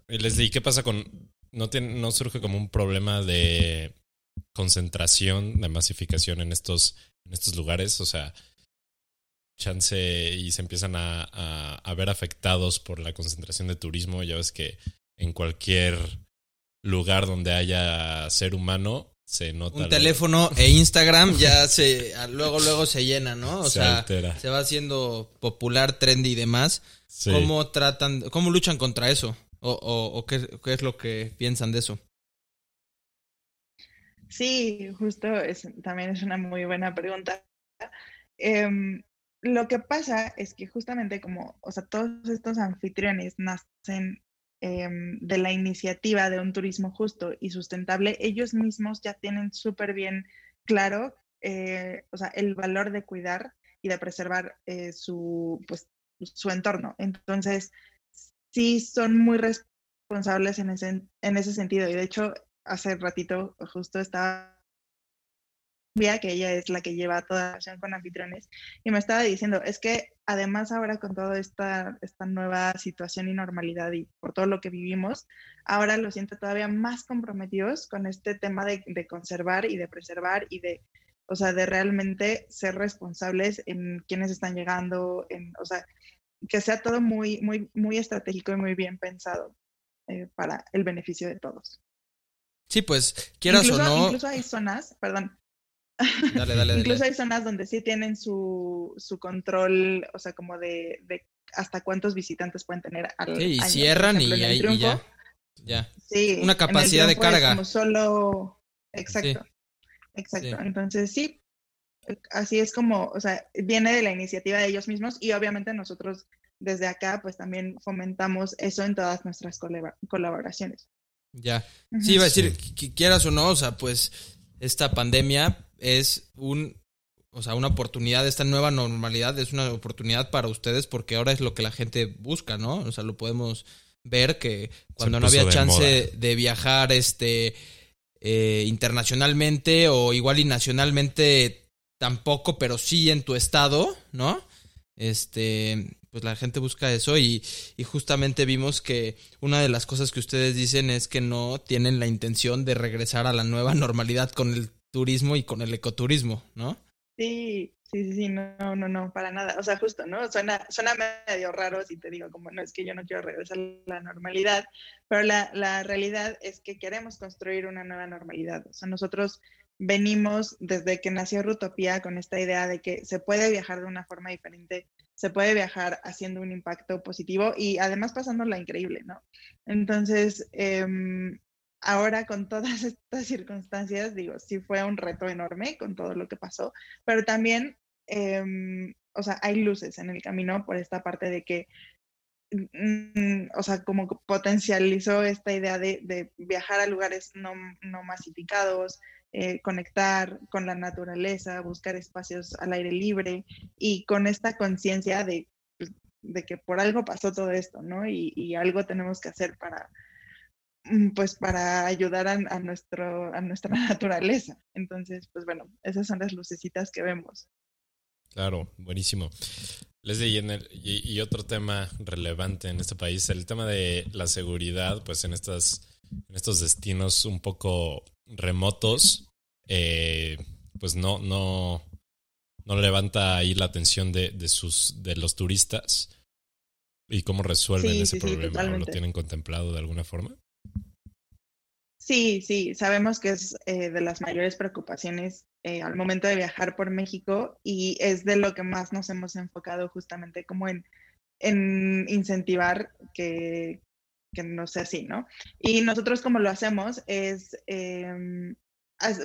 Leslie, 0.07 0.49
¿qué 0.49 0.59
pasa 0.59 0.83
con... 0.83 1.29
¿No, 1.51 1.69
¿No 1.79 2.11
surge 2.11 2.41
como 2.41 2.57
un 2.57 2.69
problema 2.69 3.21
de 3.21 3.93
concentración, 4.53 5.61
de 5.61 5.69
masificación 5.69 6.41
en 6.41 6.51
estos, 6.51 6.97
en 7.25 7.33
estos 7.33 7.55
lugares? 7.55 8.01
O 8.01 8.05
sea, 8.05 8.33
chance 9.57 10.33
y 10.33 10.51
se 10.51 10.61
empiezan 10.61 10.95
a, 10.95 11.23
a, 11.23 11.93
ver 11.93 12.09
afectados 12.09 12.79
por 12.79 12.99
la 12.99 13.13
concentración 13.13 13.67
de 13.67 13.75
turismo. 13.75 14.23
Ya 14.23 14.35
ves 14.35 14.51
que 14.51 14.77
en 15.17 15.31
cualquier 15.31 15.97
lugar 16.83 17.27
donde 17.27 17.53
haya 17.53 18.29
ser 18.29 18.55
humano 18.55 19.15
se 19.27 19.51
nota. 19.51 19.77
Un 19.77 19.89
teléfono 19.89 20.49
e 20.55 20.69
Instagram 20.69 21.35
ya 21.37 21.67
se 21.67 22.13
luego 22.29 22.59
luego 22.59 22.85
se 22.85 23.03
llena, 23.03 23.35
¿no? 23.35 23.59
O 23.59 23.69
sea, 23.69 24.05
se 24.07 24.49
va 24.49 24.59
haciendo 24.59 25.35
popular, 25.41 25.99
trendy 25.99 26.31
y 26.31 26.35
demás. 26.35 26.81
¿Cómo 27.25 27.67
tratan, 27.67 28.21
cómo 28.29 28.51
luchan 28.51 28.77
contra 28.77 29.09
eso? 29.09 29.35
¿O, 29.59 29.71
o, 29.73 30.25
qué, 30.25 30.47
qué, 30.63 30.73
es 30.73 30.81
lo 30.81 30.97
que 30.97 31.33
piensan 31.37 31.73
de 31.73 31.79
eso? 31.79 31.99
Sí, 34.29 34.93
justo 34.97 35.27
es, 35.27 35.67
también 35.83 36.11
es 36.11 36.23
una 36.23 36.37
muy 36.37 36.63
buena 36.63 36.95
pregunta. 36.95 37.43
Eh, 38.37 38.69
lo 39.41 39.67
que 39.67 39.79
pasa 39.79 40.33
es 40.37 40.53
que 40.53 40.67
justamente 40.67 41.19
como, 41.19 41.57
o 41.61 41.71
sea, 41.71 41.85
todos 41.85 42.29
estos 42.29 42.57
anfitriones 42.57 43.33
nacen 43.37 44.23
em, 44.61 45.19
de 45.19 45.37
la 45.37 45.51
iniciativa 45.51 46.29
de 46.29 46.39
un 46.39 46.53
turismo 46.53 46.91
justo 46.91 47.33
y 47.39 47.51
sustentable, 47.51 48.17
ellos 48.19 48.53
mismos 48.53 49.01
ya 49.01 49.13
tienen 49.13 49.53
súper 49.53 49.93
bien 49.93 50.25
claro, 50.65 51.15
eh, 51.41 52.05
o 52.11 52.17
sea, 52.17 52.27
el 52.29 52.55
valor 52.55 52.91
de 52.91 53.03
cuidar 53.03 53.53
y 53.81 53.89
de 53.89 53.97
preservar 53.97 54.55
eh, 54.65 54.91
su, 54.93 55.61
pues, 55.67 55.87
su 56.19 56.49
entorno. 56.49 56.95
Entonces, 56.97 57.71
sí 58.51 58.79
son 58.79 59.17
muy 59.17 59.37
responsables 59.37 60.59
en 60.59 60.71
ese, 60.71 61.01
en 61.21 61.37
ese 61.37 61.53
sentido. 61.53 61.87
Y 61.87 61.93
de 61.93 62.03
hecho, 62.03 62.33
hace 62.63 62.95
ratito 62.95 63.55
justo 63.71 63.99
estaba 63.99 64.56
que 65.97 66.31
ella 66.31 66.53
es 66.53 66.69
la 66.69 66.81
que 66.81 66.95
lleva 66.95 67.21
toda 67.21 67.51
la 67.51 67.53
acción 67.55 67.79
con 67.79 67.93
anfitriones, 67.93 68.49
y 68.83 68.91
me 68.91 68.99
estaba 68.99 69.21
diciendo, 69.21 69.61
es 69.63 69.79
que 69.79 70.09
además 70.25 70.71
ahora 70.71 70.97
con 70.97 71.15
toda 71.15 71.39
esta, 71.39 71.97
esta 72.01 72.25
nueva 72.25 72.73
situación 72.77 73.29
y 73.29 73.33
normalidad 73.33 73.91
y 73.91 74.07
por 74.19 74.33
todo 74.33 74.45
lo 74.45 74.61
que 74.61 74.69
vivimos, 74.69 75.27
ahora 75.65 75.97
lo 75.97 76.11
siento 76.11 76.37
todavía 76.37 76.67
más 76.67 77.03
comprometidos 77.03 77.87
con 77.87 78.07
este 78.07 78.35
tema 78.35 78.65
de, 78.65 78.83
de 78.85 79.07
conservar 79.07 79.65
y 79.65 79.77
de 79.77 79.87
preservar 79.87 80.47
y 80.49 80.59
de, 80.59 80.81
o 81.27 81.35
sea, 81.35 81.53
de 81.53 81.65
realmente 81.65 82.45
ser 82.49 82.75
responsables 82.75 83.61
en 83.65 84.03
quienes 84.07 84.31
están 84.31 84.55
llegando, 84.55 85.25
en, 85.29 85.53
o 85.59 85.65
sea, 85.65 85.85
que 86.47 86.61
sea 86.61 86.81
todo 86.81 87.01
muy, 87.01 87.41
muy, 87.41 87.69
muy 87.73 87.97
estratégico 87.97 88.51
y 88.51 88.57
muy 88.57 88.75
bien 88.75 88.97
pensado 88.97 89.55
eh, 90.07 90.29
para 90.35 90.63
el 90.71 90.83
beneficio 90.83 91.27
de 91.27 91.39
todos. 91.39 91.81
Sí, 92.69 92.81
pues 92.81 93.33
quieras 93.39 93.69
o 93.69 93.77
no. 93.77 94.05
Incluso 94.05 94.27
hay 94.27 94.43
zonas, 94.43 94.95
perdón, 94.99 95.37
Incluso 96.77 97.03
hay 97.03 97.13
zonas 97.13 97.43
donde 97.43 97.65
sí 97.65 97.81
tienen 97.81 98.15
su, 98.15 98.93
su 98.97 99.17
control, 99.19 100.07
o 100.13 100.19
sea, 100.19 100.33
como 100.33 100.57
de, 100.57 100.99
de, 101.03 101.25
hasta 101.53 101.81
cuántos 101.81 102.13
visitantes 102.13 102.65
pueden 102.65 102.81
tener 102.81 103.07
al 103.17 103.35
Sí, 103.37 103.43
y 103.43 103.59
cierran 103.61 104.21
y, 104.21 104.31
ahí, 104.31 104.77
ya. 104.77 105.01
Ya. 105.63 105.89
Sí, 106.07 106.39
Una 106.41 106.55
capacidad 106.55 107.07
de 107.07 107.17
carga. 107.17 107.49
como 107.49 107.65
solo. 107.65 108.61
Exacto. 108.93 109.45
Exacto. 110.13 110.59
Entonces, 110.61 111.11
sí. 111.11 111.41
Así 112.31 112.59
es 112.59 112.73
como, 112.73 113.07
o 113.07 113.19
sea, 113.19 113.45
viene 113.53 113.93
de 113.93 114.01
la 114.01 114.11
iniciativa 114.11 114.59
de 114.59 114.67
ellos 114.67 114.87
mismos 114.87 115.17
y 115.19 115.33
obviamente 115.33 115.73
nosotros 115.73 116.25
desde 116.59 116.87
acá, 116.87 117.19
pues 117.21 117.37
también 117.37 117.77
fomentamos 117.81 118.55
eso 118.59 118.83
en 118.83 118.95
todas 118.95 119.25
nuestras 119.25 119.59
colaboraciones. 120.07 120.87
Ya. 121.33 121.65
Sí, 122.01 122.13
iba 122.13 122.23
a 122.23 122.25
decir, 122.31 122.55
quieras 122.95 123.25
o 123.25 123.31
no, 123.31 123.49
o 123.49 123.55
sea, 123.55 123.77
pues 123.77 124.36
esta 124.59 124.91
pandemia 124.91 125.65
es 125.77 126.31
un, 126.35 126.77
o 127.31 127.41
sea, 127.41 127.55
una 127.55 127.67
oportunidad, 127.67 128.27
esta 128.27 128.43
nueva 128.43 128.71
normalidad 128.71 129.37
es 129.39 129.53
una 129.53 129.71
oportunidad 129.71 130.29
para 130.29 130.47
ustedes 130.47 130.87
porque 130.87 131.15
ahora 131.15 131.31
es 131.31 131.39
lo 131.39 131.53
que 131.53 131.63
la 131.63 131.71
gente 131.71 132.05
busca, 132.05 132.57
¿no? 132.57 132.77
O 132.77 132.91
sea, 132.91 133.03
lo 133.03 133.17
podemos 133.17 133.65
ver 134.03 134.39
que 134.39 134.71
cuando 134.93 135.19
no 135.19 135.27
había 135.27 135.49
chance 135.49 136.11
de 136.13 136.35
viajar 136.35 136.91
este 136.91 137.55
eh, 138.19 138.63
internacionalmente 138.67 139.89
o 139.89 140.13
igual 140.13 140.39
y 140.39 140.45
nacionalmente 140.45 141.69
tampoco, 141.99 142.57
pero 142.57 142.77
sí 142.77 143.09
en 143.09 143.23
tu 143.23 143.35
estado, 143.35 143.95
¿no? 144.11 144.41
Este, 144.95 145.97
pues 146.17 146.23
la 146.23 146.35
gente 146.35 146.59
busca 146.59 146.91
eso 146.91 147.15
y, 147.15 147.43
y, 147.75 147.83
justamente 147.83 148.45
vimos 148.45 148.81
que 148.81 149.17
una 149.39 149.61
de 149.61 149.69
las 149.69 149.85
cosas 149.85 150.11
que 150.11 150.19
ustedes 150.19 150.55
dicen 150.55 150.89
es 150.89 151.07
que 151.07 151.21
no 151.21 151.59
tienen 151.59 151.99
la 151.99 152.07
intención 152.07 152.65
de 152.65 152.73
regresar 152.73 153.27
a 153.27 153.33
la 153.33 153.43
nueva 153.43 153.75
normalidad 153.75 154.31
con 154.31 154.51
el 154.51 154.71
turismo 154.89 155.35
y 155.35 155.43
con 155.43 155.61
el 155.61 155.71
ecoturismo, 155.75 156.43
¿no? 156.55 156.75
Sí, 157.19 157.75
sí, 157.91 158.13
sí, 158.13 158.29
no, 158.29 158.75
no, 158.75 158.87
no, 158.89 159.13
para 159.13 159.31
nada. 159.31 159.57
O 159.59 159.63
sea, 159.63 159.77
justo, 159.77 160.07
¿no? 160.07 160.31
Suena, 160.31 160.65
suena 160.69 160.93
medio 161.27 161.51
raro 161.51 161.83
si 161.85 161.97
te 161.97 162.09
digo, 162.09 162.31
como 162.31 162.49
no 162.49 162.63
es 162.63 162.73
que 162.73 162.83
yo 162.83 162.95
no 162.95 163.05
quiero 163.05 163.21
regresar 163.21 163.59
a 163.59 163.81
la 163.85 164.01
normalidad, 164.01 164.65
pero 165.07 165.21
la, 165.21 165.51
la 165.53 165.83
realidad 165.83 166.35
es 166.41 166.61
que 166.61 166.79
queremos 166.79 167.19
construir 167.19 167.67
una 167.67 167.83
nueva 167.83 168.07
normalidad. 168.07 168.65
O 168.65 168.73
sea, 168.73 168.87
nosotros 168.87 169.39
venimos 169.77 170.57
desde 170.59 170.99
que 170.99 171.11
nació 171.11 171.43
Rutopía 171.43 172.01
con 172.01 172.17
esta 172.17 172.39
idea 172.39 172.67
de 172.67 172.81
que 172.81 173.05
se 173.05 173.19
puede 173.19 173.51
viajar 173.51 173.81
de 173.81 173.85
una 173.85 174.03
forma 174.03 174.31
diferente, 174.31 174.87
se 175.17 175.31
puede 175.31 175.55
viajar 175.55 175.99
haciendo 176.03 176.41
un 176.41 176.51
impacto 176.51 177.01
positivo 177.01 177.55
y 177.57 177.79
además 177.79 178.13
pasándola 178.13 178.59
increíble, 178.59 179.01
¿no? 179.03 179.23
Entonces, 179.65 180.47
eh, 180.51 180.85
ahora 181.81 182.27
con 182.27 182.47
todas 182.47 182.83
estas 182.83 183.25
circunstancias, 183.25 184.13
digo, 184.13 184.37
sí 184.39 184.59
fue 184.59 184.83
un 184.83 184.95
reto 184.95 185.27
enorme 185.27 185.75
con 185.77 185.95
todo 185.95 186.13
lo 186.13 186.27
que 186.27 186.37
pasó, 186.37 186.71
pero 187.03 187.23
también, 187.25 187.77
em, 188.05 188.93
o 189.13 189.23
sea, 189.23 189.39
hay 189.41 189.55
luces 189.63 189.97
en 189.97 190.11
el 190.11 190.21
camino 190.21 190.63
por 190.67 190.77
esta 190.77 191.01
parte 191.01 191.31
de 191.31 191.43
que, 191.43 191.67
mm, 192.51 193.47
o 193.57 193.63
sea, 193.63 193.83
como 193.83 194.07
potencializó 194.27 195.23
esta 195.23 195.51
idea 195.51 195.79
de, 195.79 196.31
viajar 196.37 196.79
a 196.79 196.85
lugares 196.85 197.31
no, 197.33 197.55
masificados, 198.03 198.99
eh, 199.33 199.61
conectar 199.61 200.39
con 200.49 200.65
la 200.65 200.75
naturaleza, 200.75 201.61
buscar 201.61 201.95
espacios 201.95 202.55
al 202.55 202.73
aire 202.73 202.91
libre 202.91 203.45
y 203.77 204.05
con 204.05 204.27
esta 204.27 204.57
conciencia 204.57 205.23
de, 205.23 205.47
pues, 205.77 205.91
de 206.21 206.43
que 206.43 206.57
por 206.57 206.79
algo 206.79 207.05
pasó 207.05 207.31
todo 207.31 207.51
esto, 207.51 207.81
¿no? 207.81 208.07
y 208.07 208.55
algo 208.55 208.85
tenemos 208.85 209.19
que 209.19 209.29
hacer 209.29 209.57
para, 209.57 209.89
Mm, 210.89 211.09
pues 211.09 211.35
para 211.35 211.85
ayudar 211.85 212.27
a, 212.27 212.59
nuestro, 212.59 213.33
a 213.33 213.41
nuestra 213.41 213.71
naturaleza. 213.99 214.59
Entonces, 214.73 215.29
pues 215.31 215.45
bueno, 215.45 215.69
esas 215.83 216.07
son 216.07 216.19
las 216.19 216.33
lucecitas 216.33 216.91
que 216.91 217.03
vemos. 217.03 217.47
Claro, 218.29 218.71
buenísimo. 218.77 219.29
Leslie, 220.03 220.41
y, 220.71 221.13
y, 221.13 221.21
otro 221.21 221.43
tema 221.43 221.89
relevante 221.99 222.69
en 222.69 222.79
este 222.79 222.95
país, 222.95 223.29
el 223.29 223.45
tema 223.45 223.65
de 223.65 224.07
la 224.13 224.27
seguridad, 224.27 225.03
pues 225.03 225.25
en, 225.25 225.33
estas, 225.33 225.99
en 226.29 226.35
estos 226.35 226.61
destinos 226.61 227.25
un 227.25 227.41
poco 227.41 228.05
remotos, 228.29 229.29
eh, 229.67 230.37
pues 230.79 230.95
no, 230.95 231.19
no, 231.19 231.81
no 232.65 232.75
levanta 232.75 233.37
ahí 233.37 233.53
la 233.53 233.65
atención 233.65 234.11
de, 234.11 234.31
de, 234.31 234.47
sus, 234.47 235.03
de 235.03 235.15
los 235.15 235.35
turistas. 235.35 236.09
¿Y 237.09 237.23
cómo 237.23 237.41
resuelven 237.41 238.01
ese 238.01 238.19
problema? 238.19 238.63
¿Lo 238.63 238.85
tienen 238.85 239.13
contemplado 239.13 239.71
de 239.71 239.79
alguna 239.79 240.03
forma? 240.03 240.35
Sí, 241.97 242.41
sí, 242.41 242.73
sabemos 242.73 243.19
que 243.19 243.29
es 243.29 243.55
eh, 243.65 243.89
de 243.89 244.01
las 244.01 244.21
mayores 244.21 244.55
preocupaciones 244.55 245.45
eh, 245.63 245.81
al 245.81 245.95
momento 245.95 246.27
de 246.27 246.37
viajar 246.37 246.75
por 246.77 246.89
México 246.89 247.59
y 247.63 247.97
es 247.99 248.23
de 248.23 248.37
lo 248.37 248.53
que 248.53 248.63
más 248.63 248.93
nos 248.93 249.09
hemos 249.09 249.35
enfocado 249.35 249.89
justamente 249.89 250.45
como 250.45 250.69
en, 250.69 250.85
en 251.39 252.05
incentivar 252.07 252.91
que, 253.13 253.81
que, 254.33 254.43
no 254.43 254.67
sea 254.67 254.83
así, 254.83 255.03
¿no? 255.03 255.27
Y 255.59 255.81
nosotros 255.81 256.21
como 256.21 256.39
lo 256.39 256.49
hacemos 256.49 257.03
es, 257.07 257.57
eh, 257.67 258.55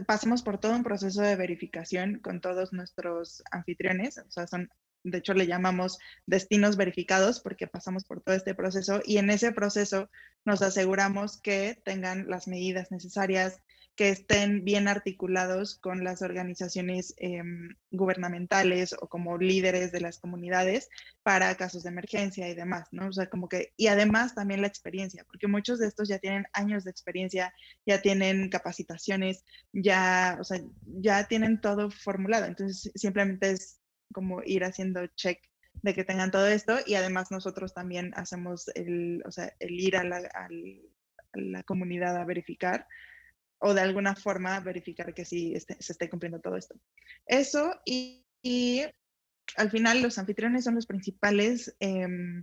pasamos 0.07 0.43
por 0.43 0.59
todo 0.59 0.75
un 0.75 0.85
proceso 0.85 1.23
de 1.23 1.37
verificación 1.37 2.19
con 2.21 2.41
todos 2.41 2.73
nuestros 2.73 3.43
anfitriones, 3.51 4.19
o 4.19 4.31
sea, 4.31 4.47
son 4.47 4.69
de 5.05 5.19
hecho 5.19 5.35
le 5.35 5.47
llamamos 5.47 5.99
destinos 6.27 6.77
verificados 6.77 7.41
porque 7.41 7.67
pasamos 7.67 8.05
por 8.05 8.21
todo 8.21 8.37
este 8.37 8.55
proceso 8.55 9.01
y 9.05 9.19
en 9.19 9.31
ese 9.31 9.53
proceso 9.53 10.09
nos 10.45 10.63
aseguramos 10.63 11.41
que 11.41 11.81
tengan 11.85 12.29
las 12.29 12.47
medidas 12.47 12.91
necesarias, 12.91 13.61
que 13.95 14.09
estén 14.09 14.65
bien 14.65 14.89
articulados 14.89 15.79
con 15.79 16.03
las 16.03 16.23
organizaciones 16.23 17.15
em, 17.19 17.77
gubernamentales 17.91 18.95
o 18.99 19.09
como 19.09 19.37
líderes 19.37 19.93
de 19.93 20.01
las 20.01 20.19
comunidades 20.19 20.89
para 21.23 21.55
casos 21.57 21.83
de 21.83 21.91
emergencia 21.91 22.49
y 22.49 22.55
demás, 22.55 22.89
¿no? 22.91 23.09
O 23.09 23.13
sea, 23.13 23.29
como 23.29 23.49
que, 23.49 23.75
y 23.77 23.89
además 23.89 24.35
también 24.35 24.63
la 24.63 24.67
experiencia, 24.67 25.25
porque 25.25 25.47
muchos 25.47 25.79
de 25.79 25.89
estos 25.89 26.09
ya 26.09 26.19
tienen 26.19 26.47
años 26.55 26.85
de 26.85 26.91
experiencia, 26.91 27.55
ya 27.85 28.01
tienen 28.01 28.49
capacitaciones, 28.49 29.45
ya, 29.73 30.39
o 30.41 30.45
sea, 30.45 30.61
ya 30.87 31.29
tienen 31.29 31.61
todo 31.61 31.91
formulado, 31.91 32.47
entonces 32.47 32.91
simplemente 32.95 33.51
es 33.53 33.81
como 34.13 34.43
ir 34.45 34.65
haciendo 34.65 35.07
check 35.09 35.39
de 35.83 35.95
que 35.95 36.05
tengan 36.05 36.31
todo 36.31 36.47
esto 36.47 36.79
y 36.87 36.95
además 36.95 37.31
nosotros 37.31 37.75
también 37.75 38.13
hacemos 38.15 38.69
el, 38.75 39.23
o 39.27 39.33
sea, 39.33 39.53
el 39.59 39.73
ir 39.73 39.97
a 39.97 40.05
la, 40.05 40.17
a 40.17 40.49
la 41.35 41.63
comunidad 41.63 42.17
a 42.17 42.25
verificar 42.25 42.87
o 43.63 43.75
de 43.75 43.81
alguna 43.81 44.15
forma 44.15 44.59
verificar 44.61 45.15
que 45.15 45.25
sí 45.25 45.53
este, 45.55 45.77
se 45.81 45.93
esté 45.93 46.11
cumpliendo 46.11 46.41
todo 46.41 46.57
esto. 46.57 46.75
Eso 47.27 47.81
y, 47.85 48.25
al 49.57 49.71
final 49.71 50.03
los 50.03 50.19
anfitriones 50.19 50.65
son 50.65 50.75
los 50.75 50.87
principales 50.87 51.77
em, 51.79 52.43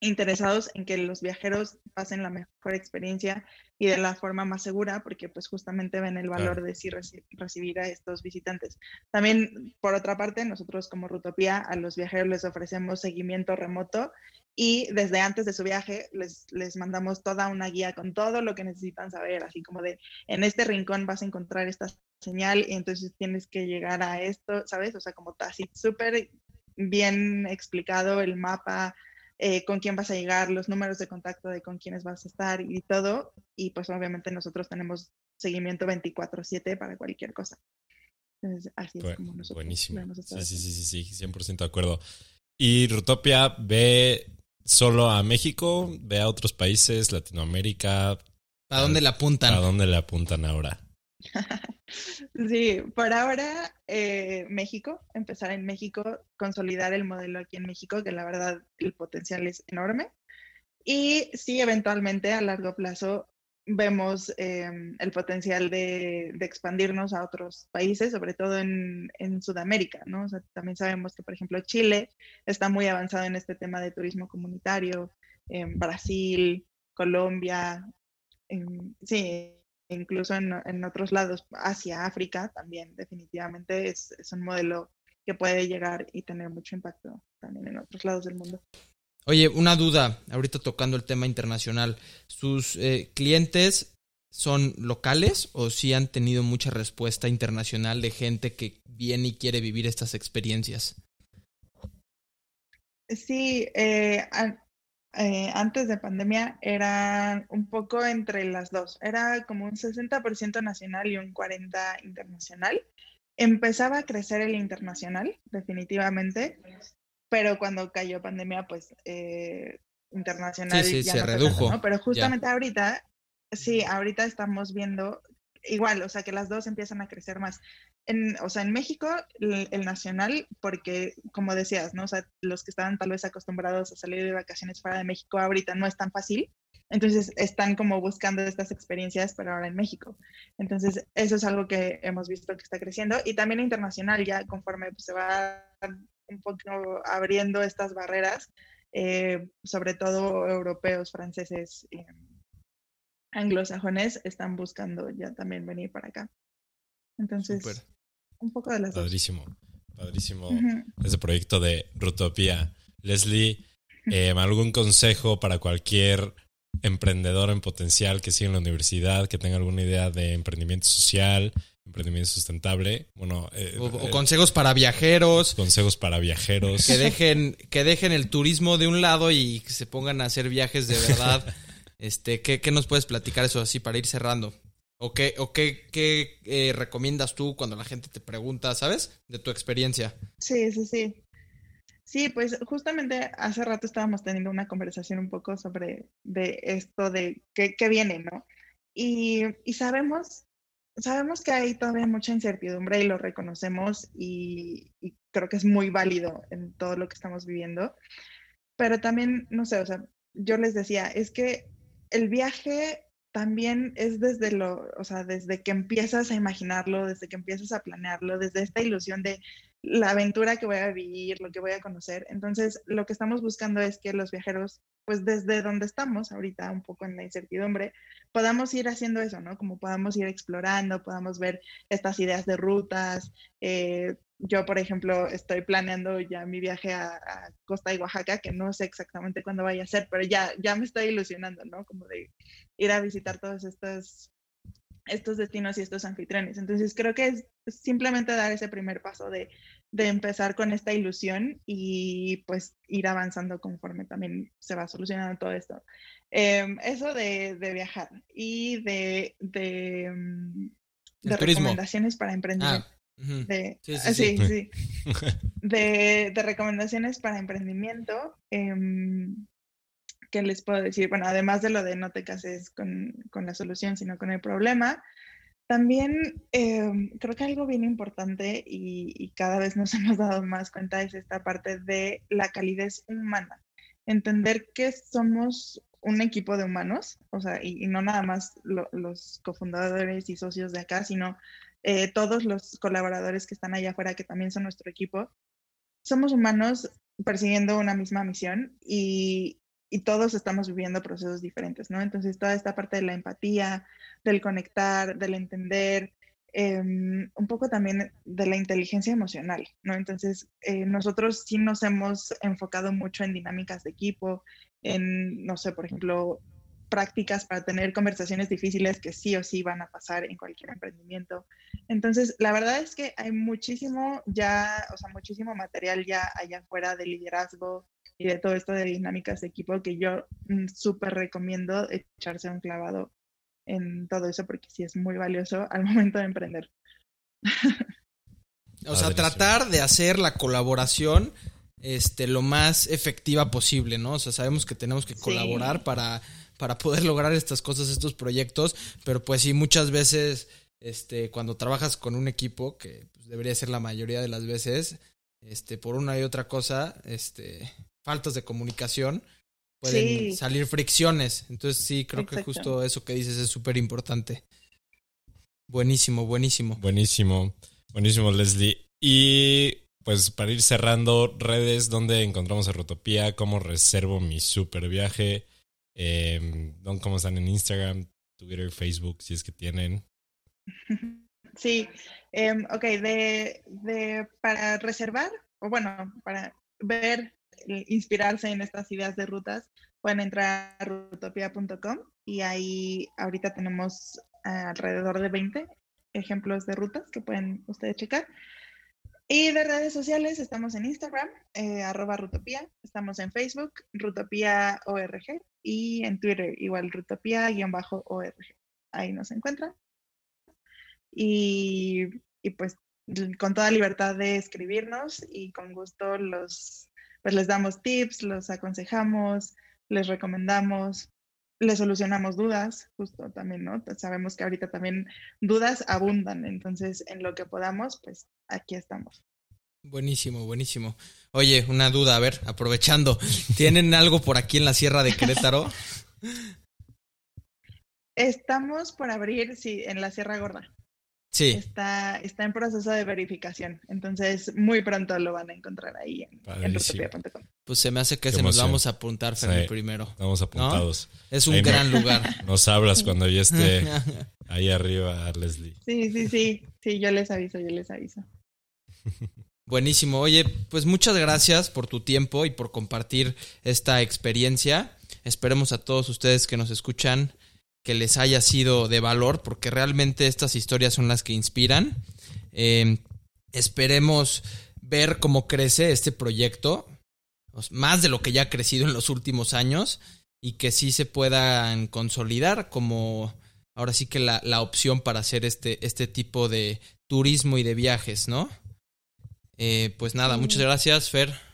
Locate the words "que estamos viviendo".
207.08-207.94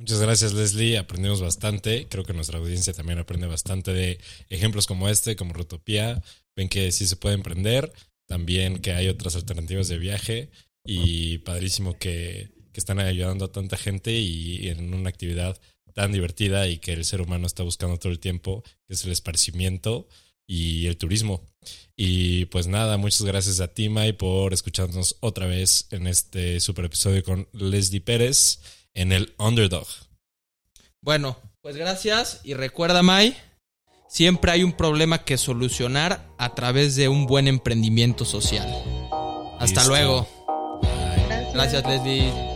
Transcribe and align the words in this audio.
Muchas 0.00 0.18
gracias, 0.18 0.54
Leslie. 0.54 0.96
Aprendimos 0.96 1.42
bastante. 1.42 2.08
Creo 2.08 2.24
que 2.24 2.32
nuestra 2.32 2.58
audiencia 2.58 2.94
también 2.94 3.18
aprende 3.18 3.46
bastante 3.46 3.92
de 3.92 4.18
ejemplos 4.48 4.86
como 4.86 5.10
este, 5.10 5.36
como 5.36 5.52
Rotopía. 5.52 6.22
Ven 6.56 6.70
que 6.70 6.90
sí 6.90 7.06
se 7.06 7.16
puede 7.16 7.34
emprender. 7.34 7.92
También 8.26 8.78
que 8.78 8.92
hay 8.92 9.08
otras 9.08 9.36
alternativas 9.36 9.88
de 9.88 9.98
viaje. 9.98 10.50
Y 10.86 11.38
padrísimo 11.38 11.98
que, 11.98 12.48
que 12.72 12.80
están 12.80 12.98
ayudando 12.98 13.44
a 13.44 13.52
tanta 13.52 13.76
gente 13.76 14.12
y 14.12 14.68
en 14.68 14.94
una 14.94 15.10
actividad 15.10 15.60
tan 15.92 16.12
divertida 16.12 16.66
y 16.66 16.78
que 16.78 16.94
el 16.94 17.04
ser 17.04 17.20
humano 17.20 17.46
está 17.46 17.62
buscando 17.62 17.98
todo 17.98 18.10
el 18.10 18.20
tiempo, 18.20 18.62
que 18.88 18.94
es 18.94 19.04
el 19.04 19.12
esparcimiento 19.12 20.08
y 20.46 20.86
el 20.86 20.96
turismo. 20.96 21.46
Y 21.94 22.46
pues 22.46 22.68
nada, 22.68 22.96
muchas 22.96 23.20
gracias 23.20 23.60
a 23.60 23.68
ti, 23.68 23.90
Mai, 23.90 24.14
por 24.14 24.54
escucharnos 24.54 25.16
otra 25.20 25.44
vez 25.44 25.88
en 25.90 26.06
este 26.06 26.58
super 26.60 26.86
episodio 26.86 27.22
con 27.22 27.46
Leslie 27.52 28.00
Pérez 28.00 28.60
en 28.94 29.12
el 29.12 29.34
Underdog. 29.38 29.86
Bueno, 31.02 31.36
pues 31.62 31.76
gracias 31.76 32.40
y 32.44 32.54
recuerda, 32.54 33.02
Mai, 33.02 33.36
siempre 34.08 34.52
hay 34.52 34.62
un 34.62 34.72
problema 34.72 35.24
que 35.24 35.38
solucionar 35.38 36.26
a 36.38 36.54
través 36.54 36.96
de 36.96 37.08
un 37.08 37.26
buen 37.26 37.48
emprendimiento 37.48 38.24
social. 38.24 38.68
Hasta 39.58 39.80
Listo. 39.80 39.88
luego. 39.88 40.28
Bye. 40.82 40.90
Gracias. 41.52 41.54
Gracias, 41.54 41.86
Leslie. 41.86 42.49